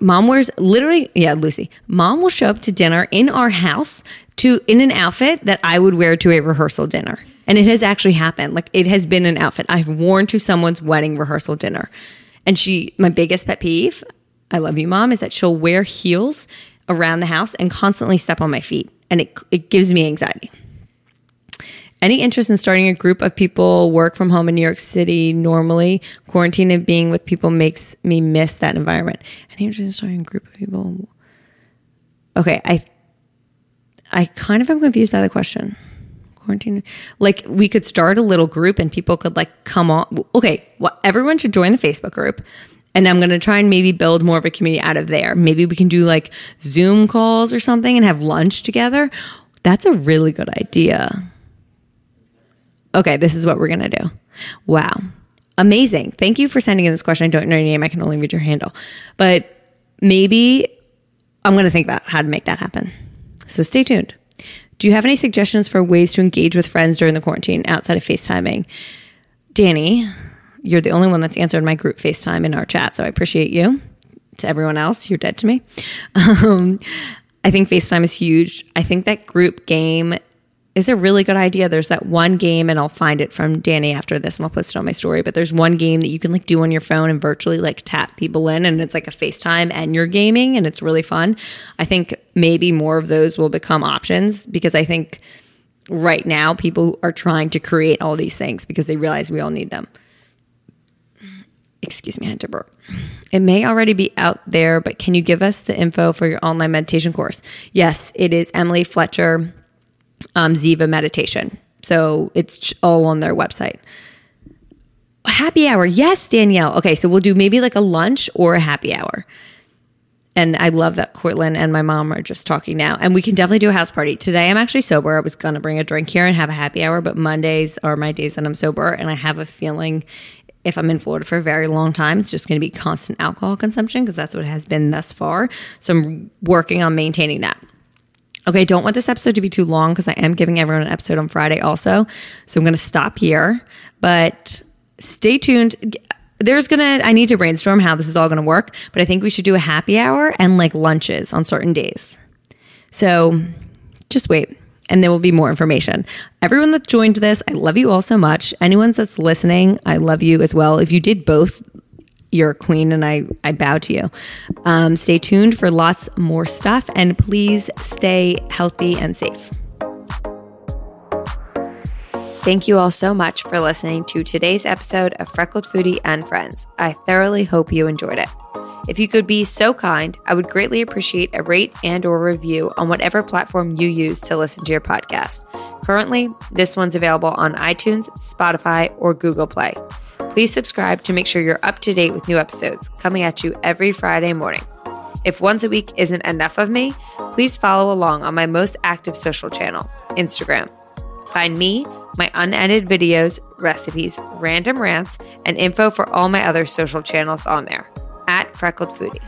Mom 0.00 0.28
wears 0.28 0.50
literally, 0.58 1.10
yeah, 1.14 1.34
Lucy. 1.34 1.70
Mom 1.86 2.22
will 2.22 2.28
show 2.28 2.48
up 2.48 2.60
to 2.60 2.72
dinner 2.72 3.08
in 3.10 3.28
our 3.28 3.50
house 3.50 4.04
to 4.36 4.60
in 4.66 4.80
an 4.80 4.92
outfit 4.92 5.44
that 5.44 5.60
I 5.64 5.78
would 5.78 5.94
wear 5.94 6.16
to 6.16 6.30
a 6.30 6.40
rehearsal 6.40 6.86
dinner. 6.86 7.18
And 7.46 7.58
it 7.58 7.66
has 7.66 7.82
actually 7.82 8.12
happened. 8.12 8.54
Like 8.54 8.70
it 8.72 8.86
has 8.86 9.06
been 9.06 9.26
an 9.26 9.38
outfit 9.38 9.66
I've 9.68 9.88
worn 9.88 10.26
to 10.28 10.38
someone's 10.38 10.80
wedding 10.80 11.18
rehearsal 11.18 11.56
dinner. 11.56 11.90
And 12.46 12.58
she, 12.58 12.94
my 12.98 13.08
biggest 13.08 13.46
pet 13.46 13.60
peeve, 13.60 14.04
I 14.50 14.58
love 14.58 14.78
you, 14.78 14.88
mom, 14.88 15.12
is 15.12 15.20
that 15.20 15.32
she'll 15.32 15.56
wear 15.56 15.82
heels 15.82 16.46
around 16.88 17.20
the 17.20 17.26
house 17.26 17.54
and 17.56 17.70
constantly 17.70 18.16
step 18.16 18.40
on 18.40 18.50
my 18.50 18.60
feet. 18.60 18.90
And 19.10 19.20
it, 19.20 19.38
it 19.50 19.70
gives 19.70 19.92
me 19.92 20.06
anxiety. 20.06 20.50
Any 22.00 22.20
interest 22.20 22.48
in 22.48 22.56
starting 22.56 22.88
a 22.88 22.94
group 22.94 23.22
of 23.22 23.34
people 23.34 23.90
work 23.90 24.14
from 24.14 24.30
home 24.30 24.48
in 24.48 24.54
New 24.54 24.62
York 24.62 24.78
City 24.78 25.32
normally? 25.32 26.00
Quarantine 26.28 26.70
and 26.70 26.86
being 26.86 27.10
with 27.10 27.24
people 27.24 27.50
makes 27.50 27.96
me 28.04 28.20
miss 28.20 28.54
that 28.54 28.76
environment. 28.76 29.20
Any 29.52 29.66
interest 29.66 29.86
in 29.86 29.92
starting 29.92 30.20
a 30.20 30.24
group 30.24 30.46
of 30.46 30.54
people? 30.54 31.08
Okay, 32.36 32.60
I 32.64 32.84
I 34.12 34.26
kind 34.26 34.62
of 34.62 34.70
am 34.70 34.80
confused 34.80 35.12
by 35.12 35.20
the 35.20 35.28
question. 35.28 35.76
Quarantine, 36.36 36.82
like 37.18 37.44
we 37.48 37.68
could 37.68 37.84
start 37.84 38.16
a 38.16 38.22
little 38.22 38.46
group 38.46 38.78
and 38.78 38.90
people 38.92 39.16
could 39.16 39.36
like 39.36 39.64
come 39.64 39.90
on. 39.90 40.24
Okay, 40.34 40.66
well, 40.78 40.98
everyone 41.02 41.38
should 41.38 41.52
join 41.52 41.72
the 41.72 41.78
Facebook 41.78 42.12
group 42.12 42.42
and 42.94 43.06
I'm 43.06 43.18
going 43.18 43.30
to 43.30 43.38
try 43.38 43.58
and 43.58 43.68
maybe 43.68 43.92
build 43.92 44.22
more 44.22 44.38
of 44.38 44.44
a 44.44 44.50
community 44.50 44.80
out 44.80 44.96
of 44.96 45.08
there. 45.08 45.34
Maybe 45.34 45.66
we 45.66 45.76
can 45.76 45.88
do 45.88 46.04
like 46.04 46.32
Zoom 46.62 47.06
calls 47.06 47.52
or 47.52 47.60
something 47.60 47.96
and 47.96 48.04
have 48.04 48.22
lunch 48.22 48.62
together. 48.62 49.10
That's 49.62 49.84
a 49.84 49.92
really 49.92 50.32
good 50.32 50.48
idea. 50.58 51.22
Okay, 52.94 53.16
this 53.16 53.34
is 53.34 53.46
what 53.46 53.58
we're 53.58 53.68
going 53.68 53.80
to 53.80 53.88
do. 53.88 54.10
Wow. 54.66 54.94
Amazing. 55.56 56.12
Thank 56.12 56.38
you 56.38 56.48
for 56.48 56.60
sending 56.60 56.86
in 56.86 56.92
this 56.92 57.02
question. 57.02 57.24
I 57.24 57.28
don't 57.28 57.48
know 57.48 57.56
your 57.56 57.64
name. 57.64 57.82
I 57.82 57.88
can 57.88 58.02
only 58.02 58.16
read 58.16 58.32
your 58.32 58.40
handle. 58.40 58.74
But 59.16 59.56
maybe 60.00 60.68
I'm 61.44 61.52
going 61.52 61.64
to 61.64 61.70
think 61.70 61.86
about 61.86 62.02
how 62.04 62.22
to 62.22 62.28
make 62.28 62.44
that 62.44 62.58
happen. 62.58 62.90
So 63.46 63.62
stay 63.62 63.82
tuned. 63.82 64.14
Do 64.78 64.86
you 64.86 64.92
have 64.92 65.04
any 65.04 65.16
suggestions 65.16 65.66
for 65.66 65.82
ways 65.82 66.12
to 66.12 66.20
engage 66.20 66.54
with 66.54 66.66
friends 66.66 66.98
during 66.98 67.14
the 67.14 67.20
quarantine 67.20 67.64
outside 67.66 67.96
of 67.96 68.04
FaceTiming? 68.04 68.66
Danny, 69.52 70.08
you're 70.62 70.80
the 70.80 70.92
only 70.92 71.08
one 71.08 71.20
that's 71.20 71.36
answered 71.36 71.64
my 71.64 71.74
group 71.74 71.96
FaceTime 71.96 72.44
in 72.44 72.54
our 72.54 72.64
chat, 72.64 72.94
so 72.94 73.02
I 73.02 73.08
appreciate 73.08 73.50
you. 73.50 73.80
To 74.38 74.46
everyone 74.46 74.76
else, 74.76 75.10
you're 75.10 75.18
dead 75.18 75.36
to 75.38 75.46
me. 75.46 75.62
Um, 76.14 76.78
I 77.44 77.50
think 77.50 77.68
FaceTime 77.68 78.04
is 78.04 78.12
huge. 78.12 78.64
I 78.76 78.82
think 78.82 79.06
that 79.06 79.26
group 79.26 79.64
game 79.66 80.14
is 80.74 80.88
a 80.88 80.94
really 80.96 81.24
good 81.24 81.36
idea. 81.36 81.68
There's 81.68 81.88
that 81.88 82.06
one 82.06 82.36
game, 82.36 82.70
and 82.70 82.78
I'll 82.78 82.88
find 82.88 83.20
it 83.20 83.32
from 83.32 83.60
Danny 83.60 83.92
after 83.92 84.18
this 84.18 84.38
and 84.38 84.44
I'll 84.44 84.50
post 84.50 84.70
it 84.70 84.78
on 84.78 84.84
my 84.84 84.92
story. 84.92 85.22
But 85.22 85.34
there's 85.34 85.52
one 85.52 85.76
game 85.76 86.00
that 86.02 86.08
you 86.08 86.18
can 86.18 86.30
like 86.30 86.46
do 86.46 86.62
on 86.62 86.70
your 86.70 86.80
phone 86.80 87.10
and 87.10 87.20
virtually 87.20 87.58
like 87.58 87.82
tap 87.84 88.16
people 88.16 88.48
in, 88.48 88.64
and 88.64 88.80
it's 88.80 88.94
like 88.94 89.08
a 89.08 89.12
FaceTime 89.12 89.72
and 89.72 89.94
you're 89.94 90.06
gaming, 90.06 90.56
and 90.56 90.66
it's 90.66 90.82
really 90.82 91.02
fun. 91.02 91.36
I 91.78 91.84
think 91.84 92.14
maybe 92.34 92.70
more 92.72 92.98
of 92.98 93.08
those 93.08 93.38
will 93.38 93.48
become 93.48 93.82
options 93.82 94.46
because 94.46 94.74
I 94.74 94.84
think 94.84 95.20
right 95.88 96.24
now 96.24 96.54
people 96.54 96.98
are 97.02 97.12
trying 97.12 97.50
to 97.50 97.60
create 97.60 98.00
all 98.02 98.16
these 98.16 98.36
things 98.36 98.64
because 98.64 98.86
they 98.86 98.96
realize 98.96 99.30
we 99.30 99.40
all 99.40 99.50
need 99.50 99.70
them. 99.70 99.88
Excuse 101.80 102.20
me, 102.20 102.34
to 102.36 102.48
burp. 102.48 102.70
It 103.30 103.40
may 103.40 103.64
already 103.64 103.92
be 103.92 104.12
out 104.16 104.40
there, 104.46 104.80
but 104.80 104.98
can 104.98 105.14
you 105.14 105.22
give 105.22 105.42
us 105.42 105.60
the 105.60 105.76
info 105.76 106.12
for 106.12 106.26
your 106.26 106.40
online 106.42 106.72
meditation 106.72 107.12
course? 107.12 107.40
Yes, 107.72 108.12
it 108.14 108.34
is 108.34 108.50
Emily 108.52 108.84
Fletcher 108.84 109.54
um, 110.34 110.54
Ziva 110.54 110.88
meditation. 110.88 111.56
So 111.82 112.30
it's 112.34 112.72
all 112.82 113.06
on 113.06 113.20
their 113.20 113.34
website. 113.34 113.78
Happy 115.26 115.68
hour. 115.68 115.84
Yes, 115.84 116.28
Danielle. 116.28 116.76
Okay, 116.78 116.94
so 116.94 117.08
we'll 117.08 117.20
do 117.20 117.34
maybe 117.34 117.60
like 117.60 117.74
a 117.74 117.80
lunch 117.80 118.30
or 118.34 118.54
a 118.54 118.60
happy 118.60 118.94
hour. 118.94 119.26
And 120.38 120.56
I 120.56 120.68
love 120.68 120.96
that 120.96 121.14
Cortland 121.14 121.56
and 121.56 121.72
my 121.72 121.82
mom 121.82 122.12
are 122.12 122.22
just 122.22 122.46
talking 122.46 122.76
now. 122.76 122.96
And 123.00 123.12
we 123.12 123.22
can 123.22 123.34
definitely 123.34 123.58
do 123.58 123.70
a 123.70 123.72
house 123.72 123.90
party. 123.90 124.14
Today 124.14 124.50
I'm 124.50 124.56
actually 124.56 124.82
sober. 124.82 125.16
I 125.16 125.20
was 125.20 125.34
going 125.34 125.54
to 125.54 125.60
bring 125.60 125.80
a 125.80 125.84
drink 125.84 126.08
here 126.08 126.26
and 126.26 126.36
have 126.36 126.48
a 126.48 126.52
happy 126.52 126.84
hour, 126.84 127.00
but 127.00 127.16
Mondays 127.16 127.76
are 127.78 127.96
my 127.96 128.12
days 128.12 128.36
that 128.36 128.46
I'm 128.46 128.54
sober. 128.54 128.92
And 128.92 129.10
I 129.10 129.14
have 129.14 129.38
a 129.38 129.44
feeling 129.44 130.04
if 130.64 130.78
I'm 130.78 130.90
in 130.90 130.98
Florida 130.98 131.24
for 131.24 131.38
a 131.38 131.42
very 131.42 131.66
long 131.66 131.92
time, 131.92 132.20
it's 132.20 132.30
just 132.30 132.46
going 132.46 132.56
to 132.56 132.60
be 132.60 132.70
constant 132.70 133.20
alcohol 133.20 133.56
consumption 133.56 134.04
because 134.04 134.16
that's 134.16 134.34
what 134.34 134.44
it 134.44 134.48
has 134.48 134.64
been 134.64 134.90
thus 134.90 135.12
far. 135.12 135.48
So 135.80 135.94
I'm 135.94 136.30
working 136.42 136.82
on 136.82 136.94
maintaining 136.94 137.40
that. 137.40 137.60
Okay, 138.48 138.62
I 138.62 138.64
don't 138.64 138.82
want 138.82 138.94
this 138.94 139.10
episode 139.10 139.34
to 139.34 139.42
be 139.42 139.50
too 139.50 139.66
long 139.66 139.92
because 139.92 140.08
I 140.08 140.12
am 140.12 140.34
giving 140.34 140.58
everyone 140.58 140.86
an 140.86 140.92
episode 140.92 141.18
on 141.18 141.28
Friday 141.28 141.60
also. 141.60 142.06
So 142.46 142.58
I'm 142.58 142.64
going 142.64 142.72
to 142.72 142.78
stop 142.78 143.18
here, 143.18 143.62
but 144.00 144.62
stay 144.98 145.36
tuned. 145.36 145.98
There's 146.38 146.66
going 146.66 146.80
to, 146.80 147.06
I 147.06 147.12
need 147.12 147.28
to 147.28 147.36
brainstorm 147.36 147.78
how 147.78 147.94
this 147.94 148.08
is 148.08 148.16
all 148.16 148.26
going 148.26 148.38
to 148.38 148.42
work, 148.42 148.74
but 148.92 149.02
I 149.02 149.04
think 149.04 149.22
we 149.22 149.28
should 149.28 149.44
do 149.44 149.54
a 149.54 149.58
happy 149.58 149.98
hour 149.98 150.32
and 150.38 150.56
like 150.56 150.74
lunches 150.74 151.34
on 151.34 151.44
certain 151.44 151.74
days. 151.74 152.16
So 152.90 153.38
just 154.08 154.30
wait 154.30 154.58
and 154.88 155.04
there 155.04 155.10
will 155.10 155.18
be 155.18 155.32
more 155.32 155.50
information. 155.50 156.06
Everyone 156.40 156.70
that 156.70 156.86
joined 156.86 157.16
this, 157.16 157.42
I 157.48 157.52
love 157.52 157.76
you 157.76 157.90
all 157.90 158.00
so 158.00 158.16
much. 158.16 158.54
Anyone 158.62 158.92
that's 158.92 159.18
listening, 159.18 159.78
I 159.84 159.98
love 159.98 160.22
you 160.22 160.40
as 160.40 160.54
well. 160.54 160.78
If 160.78 160.90
you 160.90 161.00
did 161.00 161.26
both, 161.26 161.62
you're 162.30 162.50
a 162.50 162.54
queen 162.54 162.92
and 162.92 163.04
I, 163.04 163.24
I 163.44 163.52
bow 163.52 163.78
to 163.78 163.92
you. 163.92 164.10
Um, 164.64 164.96
stay 164.96 165.18
tuned 165.18 165.58
for 165.58 165.70
lots 165.70 166.08
more 166.16 166.46
stuff 166.46 166.88
and 166.94 167.16
please 167.16 167.70
stay 167.78 168.38
healthy 168.50 168.96
and 168.96 169.16
safe. 169.16 169.50
Thank 172.42 172.66
you 172.66 172.78
all 172.78 172.90
so 172.90 173.12
much 173.12 173.42
for 173.42 173.60
listening 173.60 174.04
to 174.06 174.24
today's 174.24 174.64
episode 174.64 175.12
of 175.14 175.28
Freckled 175.28 175.66
Foodie 175.66 176.00
and 176.04 176.26
Friends. 176.26 176.66
I 176.78 176.92
thoroughly 176.92 177.44
hope 177.44 177.72
you 177.72 177.86
enjoyed 177.86 178.18
it. 178.18 178.28
If 178.88 178.98
you 178.98 179.06
could 179.06 179.26
be 179.26 179.44
so 179.44 179.74
kind, 179.74 180.16
I 180.24 180.32
would 180.32 180.48
greatly 180.48 180.80
appreciate 180.80 181.28
a 181.34 181.42
rate 181.42 181.74
and 181.84 182.06
or 182.06 182.24
review 182.24 182.72
on 182.78 182.88
whatever 182.88 183.22
platform 183.22 183.76
you 183.76 183.86
use 183.86 184.18
to 184.20 184.36
listen 184.36 184.64
to 184.64 184.72
your 184.72 184.80
podcast. 184.80 185.44
Currently, 185.84 186.28
this 186.50 186.74
one's 186.74 186.94
available 186.94 187.34
on 187.36 187.54
iTunes, 187.54 188.08
Spotify, 188.18 188.94
or 188.96 189.12
Google 189.12 189.46
Play. 189.46 189.74
Please 190.30 190.52
subscribe 190.52 191.02
to 191.02 191.12
make 191.12 191.26
sure 191.26 191.42
you're 191.42 191.58
up 191.62 191.80
to 191.80 191.94
date 191.94 192.12
with 192.12 192.28
new 192.28 192.38
episodes 192.38 192.88
coming 193.00 193.22
at 193.22 193.42
you 193.42 193.58
every 193.62 193.92
Friday 193.92 194.32
morning. 194.32 194.62
If 195.24 195.40
once 195.40 195.64
a 195.64 195.68
week 195.68 195.92
isn't 195.96 196.24
enough 196.24 196.58
of 196.58 196.70
me, 196.70 196.94
please 197.32 197.56
follow 197.56 197.92
along 197.92 198.22
on 198.22 198.34
my 198.34 198.46
most 198.46 198.76
active 198.84 199.16
social 199.16 199.50
channel, 199.50 199.90
Instagram. 200.10 200.70
Find 201.30 201.58
me, 201.58 201.84
my 202.16 202.30
unedited 202.34 202.88
videos, 202.88 203.38
recipes, 203.58 204.18
random 204.34 204.80
rants, 204.80 205.18
and 205.44 205.56
info 205.56 205.90
for 205.90 206.08
all 206.10 206.28
my 206.28 206.44
other 206.44 206.66
social 206.66 207.02
channels 207.02 207.44
on 207.46 207.64
there 207.64 207.88
at 208.28 208.56
Freckled 208.56 208.90
Foodie. 208.90 209.20